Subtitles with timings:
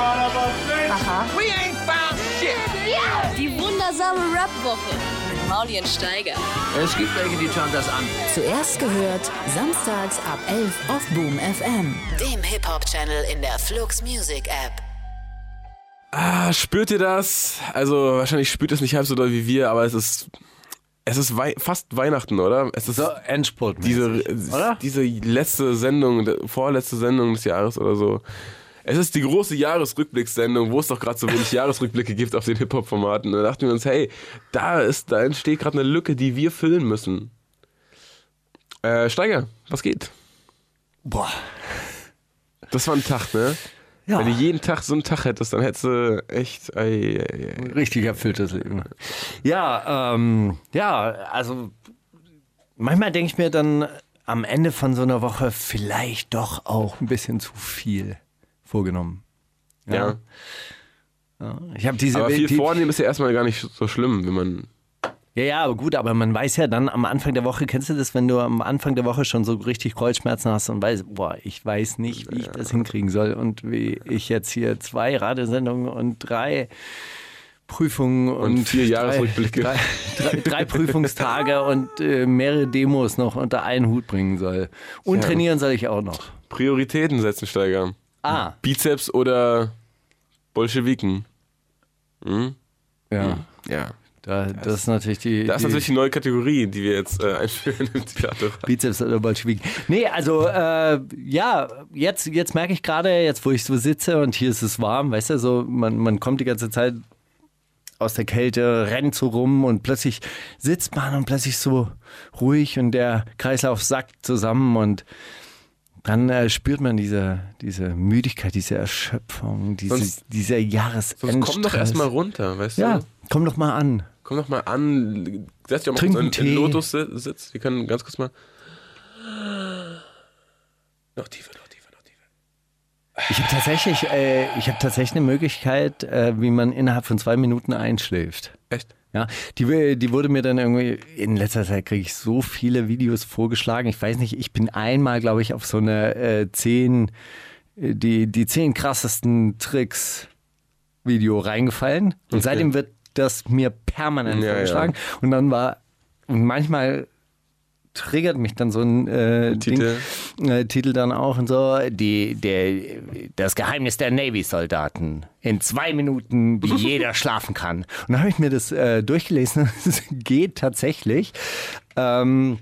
[0.00, 1.26] Aha.
[1.36, 2.56] We ain't found shit.
[3.36, 4.94] Die wundersame Rap-Woche
[5.30, 6.32] mit Maulien Steiger.
[6.82, 8.02] Es gibt welche, die schauen das an.
[8.34, 11.94] Zuerst gehört, samstags ab 11 auf Boom FM.
[12.18, 14.72] Dem Hip-Hop-Channel in der Flux Music App.
[16.12, 17.58] Ah, spürt ihr das?
[17.74, 20.30] Also wahrscheinlich spürt es nicht halb so doll wie wir, aber es ist
[21.04, 22.70] es ist wei fast Weihnachten, oder?
[22.74, 23.76] Es ist So, Endspurt.
[23.84, 24.22] diese
[24.52, 24.76] oder?
[24.80, 28.20] diese letzte Sendung, vorletzte Sendung des Jahres oder so.
[28.84, 32.56] Es ist die große Jahresrückblickssendung, wo es doch gerade so wenig Jahresrückblicke gibt auf den
[32.56, 33.32] Hip-Hop-Formaten.
[33.32, 34.10] Da dachten wir uns, hey,
[34.52, 37.30] da ist, da entsteht gerade eine Lücke, die wir füllen müssen.
[38.82, 40.10] Äh, Steiger, was geht?
[41.04, 41.30] Boah.
[42.70, 43.56] Das war ein Tag, ne?
[44.06, 44.18] Ja.
[44.18, 46.76] Wenn du jeden Tag so einen Tag hättest, dann hättest du echt.
[46.76, 47.72] Ei, ei, ei.
[47.74, 48.82] Richtig erfülltes Leben.
[49.44, 51.70] Ja, ähm, ja, also
[52.76, 53.86] manchmal denke ich mir dann
[54.24, 58.16] am Ende von so einer Woche vielleicht doch auch ein bisschen zu viel
[58.70, 59.22] vorgenommen.
[59.86, 60.16] Ja.
[61.40, 61.58] Ja.
[61.76, 64.34] Ich habe diese Aber viel die, vornehmen ist ja erstmal gar nicht so schlimm, wenn
[64.34, 64.64] man.
[65.34, 67.94] Ja, ja, aber gut, aber man weiß ja dann am Anfang der Woche, kennst du
[67.94, 71.36] das, wenn du am Anfang der Woche schon so richtig Kreuzschmerzen hast und weißt, boah,
[71.42, 75.88] ich weiß nicht, wie ich das hinkriegen soll und wie ich jetzt hier zwei Radiosendungen
[75.88, 76.68] und drei
[77.68, 79.62] Prüfungen und, Und vier Jahresrückblicke.
[79.62, 79.76] Drei,
[80.18, 84.68] drei, drei Prüfungstage und äh, mehrere Demos noch unter einen Hut bringen soll.
[85.04, 85.28] Und Ja.
[85.28, 86.18] trainieren soll ich auch noch.
[86.48, 87.94] Prioritäten setzen, Steiger.
[88.22, 89.72] Ah, Bizeps oder
[90.54, 91.24] Bolschewiken?
[92.24, 92.54] Hm?
[93.10, 93.38] ja.
[93.68, 93.90] Ja.
[94.22, 95.44] Da, das ist natürlich die.
[95.44, 98.50] Das ist natürlich die neue Kategorie, die wir jetzt äh, einführen im Theater.
[98.66, 99.60] Bizeps oder Bolschewik.
[99.88, 104.34] Nee, also äh, ja, jetzt, jetzt merke ich gerade, jetzt wo ich so sitze und
[104.34, 106.94] hier ist es warm, weißt du, so man, man kommt die ganze Zeit
[107.98, 110.20] aus der Kälte, rennt so rum und plötzlich
[110.58, 111.88] sitzt man und plötzlich so
[112.40, 115.06] ruhig und der Kreislauf sackt zusammen und
[116.02, 121.32] dann äh, spürt man diese, diese Müdigkeit, diese Erschöpfung, diese, Sonst- dieser Jahresendstress.
[121.32, 123.04] Sonst komm doch erstmal runter, weißt Ja, du?
[123.30, 124.02] komm doch mal an.
[124.22, 125.46] Komm doch mal an.
[125.68, 126.54] Setz dich auch mal Trink kurz in, in Tee.
[126.54, 127.52] Lotus-Sitz.
[127.52, 128.30] Wir können ganz kurz mal.
[131.16, 132.22] Noch tiefer, noch tiefer, noch tiefer.
[133.30, 137.36] Ich habe tatsächlich, äh, ich habe tatsächlich eine Möglichkeit, äh, wie man innerhalb von zwei
[137.36, 138.52] Minuten einschläft.
[138.70, 138.94] Echt?
[139.12, 139.26] Ja,
[139.58, 143.88] die, die wurde mir dann irgendwie, in letzter Zeit kriege ich so viele Videos vorgeschlagen.
[143.88, 147.10] Ich weiß nicht, ich bin einmal, glaube ich, auf so eine äh, zehn,
[147.76, 150.28] äh, die, die zehn krassesten Tricks
[151.04, 152.06] Video reingefallen.
[152.06, 152.40] Und Okay.
[152.40, 154.94] seitdem wird das mir permanent Ja, vorgeschlagen.
[155.20, 155.78] Und dann war,
[156.28, 157.08] und manchmal
[157.94, 159.96] triggert mich dann so ein äh, Titel.
[160.38, 163.00] Ding, äh, Titel dann auch und so, die, der,
[163.36, 165.26] das Geheimnis der Navy-Soldaten.
[165.40, 167.78] In zwei Minuten, wie jeder schlafen kann.
[167.78, 169.68] Und dann habe ich mir das äh, durchgelesen.
[169.84, 171.32] Es geht tatsächlich.
[171.96, 172.58] Ähm,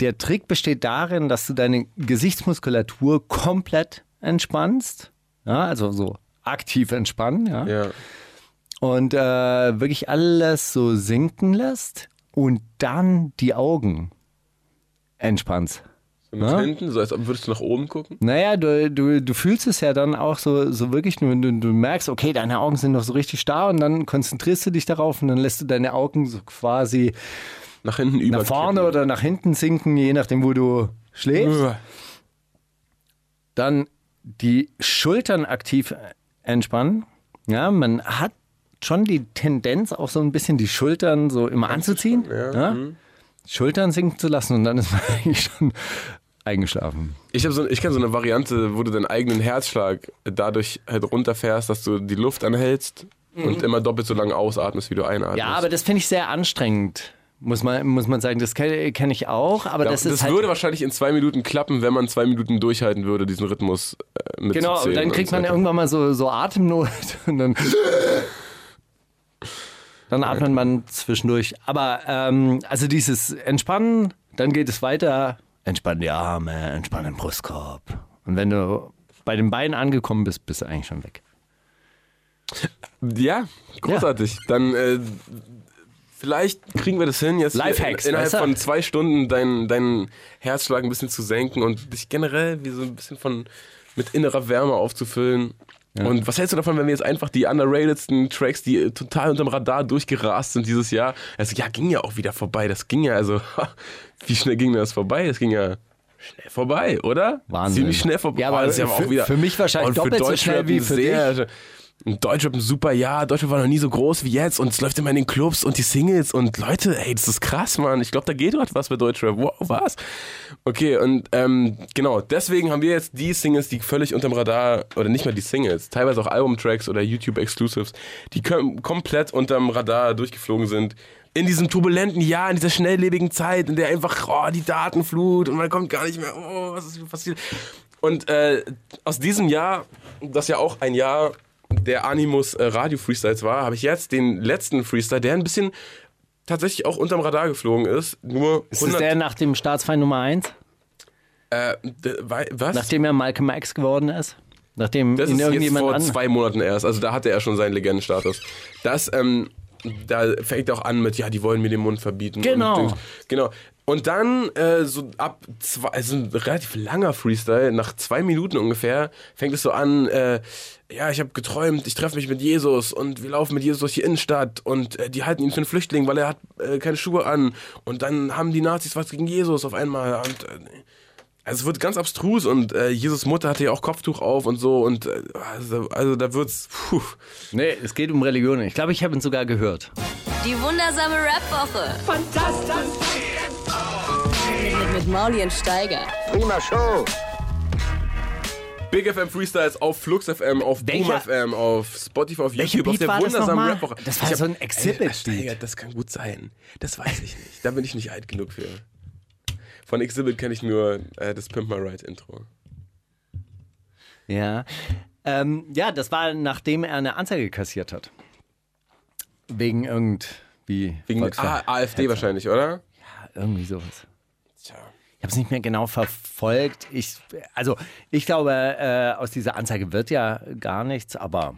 [0.00, 5.12] der Trick besteht darin, dass du deine Gesichtsmuskulatur komplett entspannst.
[5.44, 7.46] Ja, also so aktiv entspannen.
[7.46, 7.66] Ja.
[7.66, 7.90] Ja.
[8.80, 9.18] Und äh,
[9.80, 14.10] wirklich alles so sinken lässt und dann die Augen
[15.24, 15.82] entspannst.
[16.30, 16.60] So nach Ja?
[16.60, 18.16] hinten, so als ob würdest du nach oben gucken.
[18.20, 21.68] Naja, du, du, du fühlst es ja dann auch so, so wirklich, du, du, du
[21.72, 25.22] merkst, okay, deine Augen sind noch so richtig starr und dann konzentrierst du dich darauf
[25.22, 27.12] und dann lässt du deine Augen so quasi
[27.82, 28.38] Nach hinten über.
[28.38, 31.76] nach vorne oder nach hinten sinken, je nachdem, wo du schläfst.
[33.54, 33.86] Dann
[34.22, 35.94] die Schultern aktiv
[36.42, 37.04] entspannen.
[37.46, 38.32] Ja, man hat
[38.82, 42.24] schon die Tendenz, auch so ein bisschen die Schultern so immer anzuziehen.
[42.28, 42.76] Ja,
[43.46, 45.72] Schultern sinken zu lassen und dann ist man eigentlich schon
[46.44, 47.14] eingeschlafen.
[47.32, 51.70] Ich, so, ich kenne so eine Variante, wo du deinen eigenen Herzschlag dadurch halt runterfährst,
[51.70, 55.34] dass du die Luft anhältst und immer doppelt so lange ausatmest, wie du einatmest.
[55.34, 55.38] Mhm.
[55.38, 57.14] Ja, aber das finde ich sehr anstrengend.
[57.40, 60.22] Muss man, muss man sagen, das kenne kenn ich auch, aber Ja, das das ist
[60.22, 63.96] halt, würde wahrscheinlich in zwei Minuten klappen, wenn man zwei Minuten durchhalten würde, diesen Rhythmus
[64.14, 66.88] äh, mit Genau, und dann kriegt man irgendwann mal so, so Atemnot
[67.26, 67.54] und dann,
[70.10, 71.54] dann atmet man zwischendurch.
[71.66, 75.38] Aber ähm, also dieses Entspannen, dann geht es weiter.
[75.64, 77.82] Entspann die Arme, entspann den Brustkorb.
[78.26, 78.92] Und wenn du
[79.24, 81.22] bei den Beinen angekommen bist, bist du eigentlich schon weg.
[83.00, 83.48] Ja,
[83.80, 84.38] großartig.
[84.46, 84.98] Dann äh,
[86.16, 88.38] vielleicht kriegen wir das hin, jetzt Lifehacks, innerhalb du?
[88.38, 92.82] von zwei Stunden deinen, deinen Herzschlag ein bisschen zu senken und dich generell wie so
[92.82, 93.46] ein bisschen von
[93.96, 95.54] mit innerer Wärme aufzufüllen.
[95.96, 99.30] Und was hältst du davon, wenn wir jetzt einfach die underratedsten Tracks, die äh, total
[99.30, 102.66] unterm Radar durchgerast sind dieses Jahr, also ja, ging ja auch wieder vorbei.
[102.66, 103.40] Das ging ja, also,
[104.26, 105.26] wie schnell ging das vorbei?
[105.28, 105.76] Das ging ja
[106.18, 107.42] schnell vorbei, oder?
[107.46, 107.82] Wahnsinn.
[107.82, 108.40] Ziemlich schnell vorbei.
[108.40, 111.46] Ja, aber das ist für- für mich wahrscheinlich doppelt so schnell wie für sehr, Und
[112.04, 114.98] Deutschrap ein super Jahr, Deutschrap war noch nie so groß wie jetzt und es läuft
[114.98, 118.02] immer in den Clubs und die Singles und Leute, ey, das ist krass, Mann.
[118.02, 119.38] Ich glaube, da geht gerade was bei Deutschrap.
[119.38, 119.96] Wow, was?
[120.64, 125.08] Okay, und ähm, genau, deswegen haben wir jetzt die Singles, die völlig unterm Radar, oder
[125.08, 127.92] nicht mal die Singles, teilweise auch Albumtracks oder YouTube-Exclusives,
[128.34, 130.96] die kom komplett unterm Radar durchgeflogen sind.
[131.32, 135.56] In diesem turbulenten Jahr, in dieser schnelllebigen Zeit, in der einfach, oh, die Datenflut und
[135.56, 137.38] man kommt gar nicht mehr, oh, was ist passiert?
[138.00, 138.62] Und äh,
[139.04, 139.86] aus diesem Jahr,
[140.20, 141.32] das ja auch ein Jahr
[141.76, 145.72] der Animus äh, Radio Freestyles war, habe ich jetzt den letzten Freestyle, der ein bisschen
[146.46, 148.18] tatsächlich auch unterm Radar geflogen ist.
[148.22, 150.52] Nur Ist das der nach dem Staatsfeind Nummer 1?
[151.50, 151.74] äh,
[152.20, 152.74] was?
[152.74, 154.36] Nachdem er Malcolm X geworden ist?
[154.76, 156.84] Nachdem das ihn ist jetzt vor zwei Monaten erst.
[156.84, 158.40] Also da hatte er schon seinen Legendenstatus.
[158.82, 159.50] Das, ähm,
[160.06, 162.42] da fängt er auch an mit, ja, die wollen mir den Mund verbieten.
[162.42, 162.86] Genau.
[162.86, 162.94] Und,
[163.28, 163.50] genau.
[163.86, 169.10] Und dann, äh, so ab zwei, also ein relativ langer Freestyle, nach zwei Minuten ungefähr,
[169.34, 170.40] fängt es so an, äh,
[170.90, 173.94] ja, ich habe geträumt, ich treffe mich mit Jesus und wir laufen mit Jesus durch
[173.94, 176.96] die Innenstadt und äh, die halten ihn für einen Flüchtling, weil er hat äh, keine
[176.96, 177.54] Schuhe an.
[177.84, 180.14] Und dann haben die Nazis was gegen Jesus auf einmal.
[180.14, 180.60] Und, äh,
[181.44, 184.56] also es wird ganz abstrus und äh, Jesus Mutter hatte ja auch Kopftuch auf und
[184.56, 185.22] so und äh,
[185.54, 187.02] also, also da wird's, puh.
[187.52, 188.62] Nee, es geht um Religion.
[188.62, 189.90] Ich glaube, ich habe ihn sogar gehört.
[190.46, 192.00] Die wundersame Rap-Woche.
[192.06, 193.33] Fantastisch.
[194.94, 196.06] Mit, Mauli und Steiger.
[198.90, 203.08] Big FM Freestyles auf Flux FM, auf Boom FM, auf Spotify, auf YouTube, auf der
[203.08, 203.72] war das wundersamen nochmal?
[203.72, 203.96] Rap-Woche.
[204.04, 205.62] Das war Ich so hab- ein Exhibit-Beat.
[205.62, 206.52] Das kann gut sein.
[206.78, 207.64] Das weiß ich nicht.
[207.64, 208.68] Da bin ich nicht alt genug für.
[209.84, 212.42] Von Exhibit kenne ich nur äh, das Pimp My Ride Intro.
[214.28, 214.64] Ja.
[215.24, 218.10] Ähm, ja, das war, nachdem er eine Anzeige kassiert hat.
[219.48, 221.02] Wegen irgendwie...
[221.06, 222.80] Wegen Volksver- ah, AfD wahrscheinlich, oder?
[223.34, 224.06] Irgendwie sowas.
[225.24, 226.86] Habe es nicht mehr genau verfolgt.
[226.92, 227.16] Ich,
[227.54, 227.76] also
[228.10, 231.54] ich glaube, äh, aus dieser Anzeige wird ja gar nichts, aber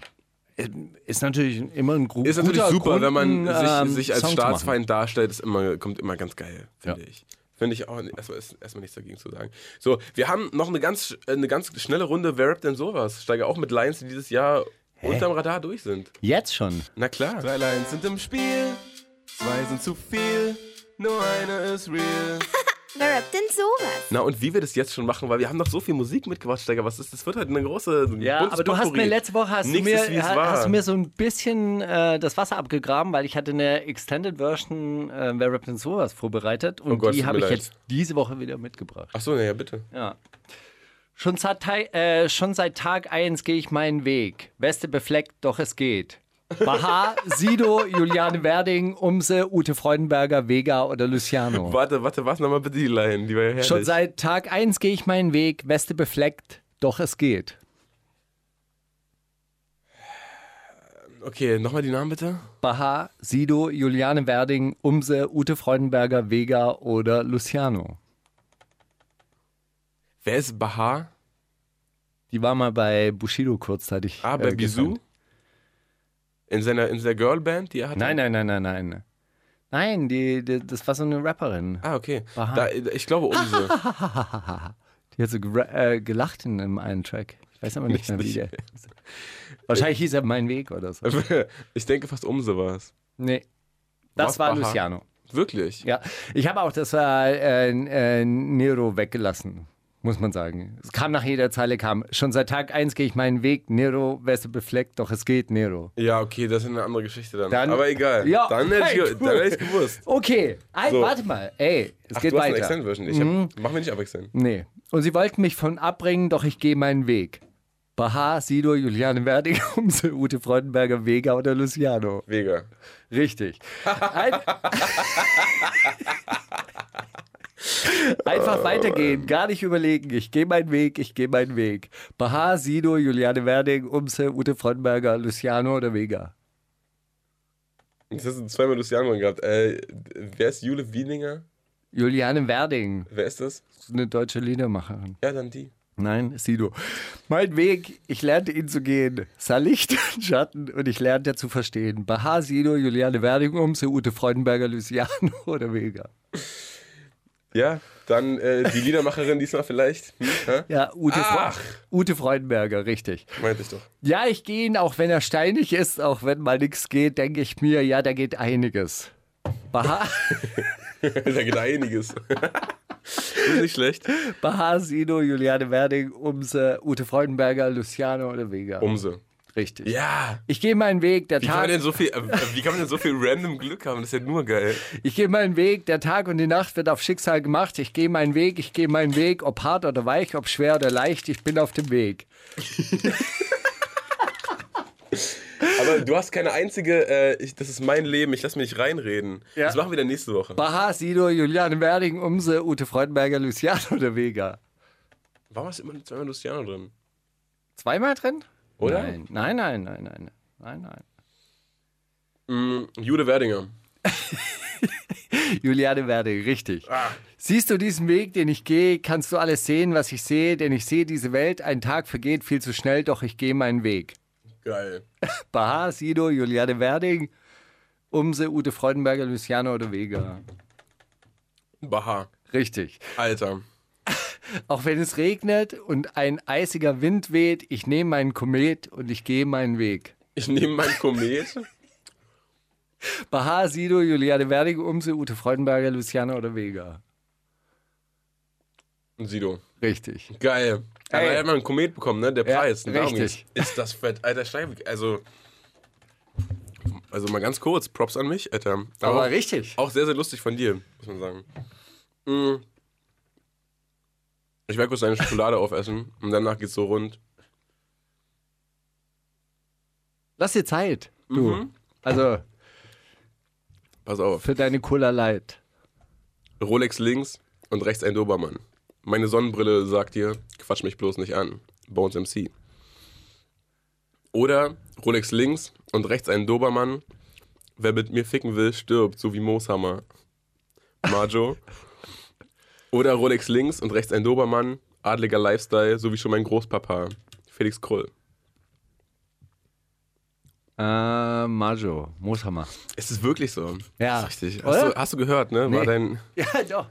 [0.56, 0.68] äh,
[1.04, 4.12] ist natürlich immer ein gru- Ist natürlich guter super, Grund, wenn man sich, ähm, sich
[4.14, 4.50] als Song zu machen.
[4.50, 7.06] Staatsfeind darstellt, ist immer, kommt immer ganz geil, finde Ja.
[7.08, 7.26] ich.
[7.56, 9.50] Finde ich auch, erstmal, ist erstmal nichts dagegen zu sagen.
[9.80, 13.20] So, wir haben noch eine ganz, eine ganz schnelle Runde, wer rappt denn sowas?
[13.24, 14.64] Steige auch mit Lines, die dieses Jahr
[15.02, 16.12] unterm Radar durch sind.
[16.20, 16.82] Jetzt schon.
[16.94, 17.40] Na klar.
[17.42, 18.68] Drei Lines sind im Spiel,
[19.26, 20.56] zwei sind zu viel,
[20.98, 22.38] nur eine ist real.
[22.98, 24.06] Wer rappt denn sowas?
[24.10, 26.26] Na und wie wir das jetzt schon machen, weil wir haben noch so viel Musik
[26.26, 26.84] mitgebracht, Steiger.
[26.84, 28.08] Was ist, das wird halt eine große.
[28.10, 30.82] ein Ja, aber du hast mir letzte Woche hast du mir, ist, hast du mir
[30.82, 35.52] so ein bisschen äh, das Wasser abgegraben, weil ich hatte eine Extended Version äh, Wer
[35.52, 37.52] rappt denn sowas vorbereitet und Oh Gott, die habe ich leid.
[37.52, 39.10] jetzt diese Woche wieder mitgebracht.
[39.12, 39.82] Ach so, naja, bitte.
[39.92, 40.16] Ja.
[41.14, 44.52] Schon seit, äh, schon seit Tag 1 gehe ich meinen Weg.
[44.58, 46.20] Weste befleckt, doch es geht.
[46.48, 51.72] Baha, Sido, Juliane Werding, Umse, Ute Freudenberger, Vega oder Luciano.
[51.72, 53.26] Warte, warte, was nochmal bitte die Line?
[53.26, 53.66] Die war ja herrlich.
[53.66, 55.66] Schon seit Tag 1 gehe ich meinen Weg.
[55.66, 57.58] Weste befleckt, doch es geht.
[61.20, 62.38] Okay, nochmal die Namen bitte.
[62.60, 67.98] Baha, Sido, Juliane Werding, Umse, Ute Freudenberger, Vega oder Luciano.
[70.22, 71.10] Wer ist Bahar?
[72.30, 74.20] Die war mal bei Bushido kurzzeitig.
[74.22, 74.98] Ah, bei äh, Bisou?
[76.48, 77.98] In seiner, in seiner Girlband, die er hatte?
[77.98, 79.04] Nein, nein, nein, nein, nein.
[79.70, 81.78] Nein, die, die, das war so eine Rapperin.
[81.82, 82.22] Ah, okay.
[82.34, 83.68] Da, ich glaube Umse.
[85.16, 87.36] Die hat so äh, gelacht in einem einen Track.
[87.52, 88.50] Ich weiß aber nicht Ich mehr, wie der.
[89.66, 91.06] Wahrscheinlich hieß er Mein Weg oder so.
[91.74, 92.92] ich denke fast Umse war es.
[93.16, 93.42] Nee.
[94.14, 94.60] Das Was war Baha?
[94.66, 95.02] Luciano.
[95.32, 95.84] Wirklich?
[95.84, 96.00] Ja.
[96.34, 99.66] Ich habe auch das äh, äh, Nero weggelassen,
[100.06, 100.78] muss man sagen.
[100.82, 102.04] Es kam nach jeder Zeile, kam.
[102.10, 103.68] Schon seit Tag 1 gehe ich meinen Weg.
[103.68, 105.92] Nero, Weste befleckt, doch es geht, Nero.
[105.98, 107.50] Ja, okay, das ist eine andere Geschichte dann.
[107.50, 108.26] Dann- Aber egal.
[108.26, 109.16] Ja, dann hätte hey, ich cool.
[109.20, 110.00] dann hätte ich's gewusst.
[110.06, 111.00] Okay, ein, So.
[111.02, 111.52] warte mal.
[111.58, 112.74] Ey, es Ach, geht du hast eine weiter.
[112.74, 112.86] Mhm.
[112.86, 113.08] Extended-Version.
[113.08, 114.28] Ich hab, Machen wir nicht abwechseln.
[114.32, 114.64] Nee.
[114.92, 117.40] Und sie wollten mich von abbringen, doch ich gehe meinen Weg.
[117.96, 122.22] Baha, Sido, Juliane Werding, Umse, Ute Freudenberger, Vega oder Luciano.
[122.26, 122.62] Vega.
[123.10, 123.58] Richtig.
[124.14, 124.34] Ein
[128.24, 130.12] Einfach weitergehen, gar nicht überlegen.
[130.14, 131.90] Ich gehe meinen Weg, ich gehe meinen Weg.
[132.18, 136.34] Baha, Sido, Juliane Werding, Umse, Ute Freudenberger, Luciano oder Vega.
[138.10, 139.42] Jetzt hast du zweimal Luciano gehabt.
[139.42, 139.80] Äh,
[140.14, 141.42] wer ist Jule Wieninger?
[141.90, 143.62] Juliane Werding, Wer ist das?
[143.92, 145.16] eine deutsche Liedermacherin.
[145.22, 145.70] Ja, dann die.
[145.96, 146.72] Nein, Sido.
[147.28, 149.26] Mein Weg, ich lernte ihn zu gehen.
[149.38, 152.04] Sah Licht und Schatten und ich lernte zu verstehen.
[152.04, 155.08] Baha, Sido, Juliane Werding, Umse, Ute Freudenberger, Luciano
[155.46, 156.10] oder Vega.
[157.56, 160.12] Ja, dann äh, die Liedermacherin diesmal vielleicht.
[160.18, 160.64] Hm?
[160.68, 161.58] Ja, Ute, Ach.
[161.90, 163.26] Ute Freudenberger, richtig.
[163.40, 163.80] Meinte ich doch.
[164.02, 167.40] Ja, ich gehe ihn, auch wenn er steinig ist, auch wenn mal nichts geht, denke
[167.40, 169.10] ich mir, ja, da geht einiges.
[169.72, 170.06] Baha,
[171.02, 172.14] da geht einiges.
[173.04, 174.04] ist nicht schlecht.
[174.42, 178.80] Baha, Sido, Juliane Werding, Umse, Ute Freudenberger, Luciano oder Vega.
[178.80, 179.20] Umse.
[179.56, 179.88] Richtig.
[179.88, 180.38] Ja.
[180.46, 181.70] Ich gehe meinen Weg, der Wie kann, man Tag.
[181.72, 182.22] denn so viel, äh,
[182.54, 184.02] wie kann man denn so viel random Glück haben?
[184.02, 184.74] Das ist ja nur geil.
[185.02, 187.78] Ich gehe meinen Weg, der Tag und die Nacht wird auf Schicksal gemacht.
[187.78, 190.90] Ich gehe meinen Weg, ich gehe meinen Weg, ob hart oder weich, ob schwer oder
[190.90, 192.26] leicht, ich bin auf dem Weg.
[195.80, 198.78] Aber du hast keine einzige, äh, ich, das ist mein Leben, ich lass mich nicht
[198.78, 199.42] reinreden.
[199.54, 199.66] Ja.
[199.66, 200.54] Das machen wir dann nächste Woche.
[200.54, 204.58] Baha, Sido, Juliane Werding, Umse, Ute Freudenberger, Luciano oder Vega.
[205.48, 206.90] Warum hast du immer zweimal Luciano drin?
[207.76, 208.44] Zweimal drin?
[208.78, 209.02] Oder?
[209.02, 210.30] Nein, nein, nein, nein, nein.
[210.58, 211.02] Nein, nein.
[212.48, 213.68] Mm, Jude Werdinger.
[215.62, 216.90] Juliane Werding, richtig.
[216.90, 217.10] Ah.
[217.36, 220.72] Siehst du diesen Weg, den ich gehe, kannst du alles sehen, was ich sehe, denn
[220.72, 224.14] ich sehe diese Welt, ein Tag vergeht viel zu schnell, doch ich gehe meinen Weg.
[224.64, 225.02] Geil.
[225.52, 227.30] Baha, Sido, Juliane Werding,
[228.10, 230.40] Umse, Ute Freudenberger, Luciano oder Vega.
[231.80, 232.28] Baha.
[232.52, 232.98] Richtig.
[233.16, 233.60] Alter.
[234.68, 239.24] Auch wenn es regnet und ein eisiger Wind weht, ich nehme meinen Komet und ich
[239.24, 240.14] gehe meinen Weg.
[240.34, 241.54] Ich nehme mein Komet.
[243.30, 247.00] Baha, Sido, Juliane Werding, Umse, Ute Freudenberger, Luciano oder Vega.
[249.18, 249.60] Sido.
[249.80, 250.30] Richtig.
[250.40, 250.82] Geil.
[251.10, 252.32] Aber er hat mal einen Komet bekommen, ne?
[252.32, 252.84] Der Ja, Preis.
[252.84, 253.46] Und darum richtig.
[253.54, 254.24] Ist das fett.
[254.24, 255.20] Alter, Steig, also.
[257.10, 258.84] Also mal ganz kurz, Props an mich, Alter.
[259.00, 259.74] Aber auch, richtig.
[259.76, 261.44] Auch sehr, sehr lustig von dir, muss man sagen.
[262.26, 262.62] Mm.
[264.68, 267.20] Ich werde kurz deine Schokolade aufessen und danach geht's so rund.
[270.38, 271.12] Lass dir Zeit.
[271.28, 271.50] Du.
[271.50, 271.74] Mhm.
[272.02, 272.38] Also
[274.04, 274.42] Pass auf.
[274.42, 275.60] für deine Cola Light.
[276.62, 277.38] Rolex links
[277.70, 278.58] und rechts ein Dobermann.
[279.02, 281.60] Meine Sonnenbrille sagt dir, quatsch mich bloß nicht an.
[281.88, 282.50] Bones MC.
[284.32, 287.02] Oder Rolex links und rechts ein Dobermann.
[287.78, 290.02] Wer mit mir ficken will, stirbt, so wie Mooshammer.
[291.08, 291.56] Majo.
[292.90, 294.78] Oder Rolex links und rechts ein Dobermann.
[295.02, 297.08] Adliger Lifestyle, so wie schon mein Großpapa.
[297.50, 298.10] Felix Krull.
[300.78, 302.66] Äh, Majo, Mooshammer.
[302.96, 303.78] Es ist wirklich so.
[303.98, 304.20] Ja.
[304.20, 304.62] Ist richtig.
[304.64, 305.68] Hast du, hast du gehört, ne?
[305.70, 305.76] Nee.
[305.78, 306.86] War dein, Ja, doch.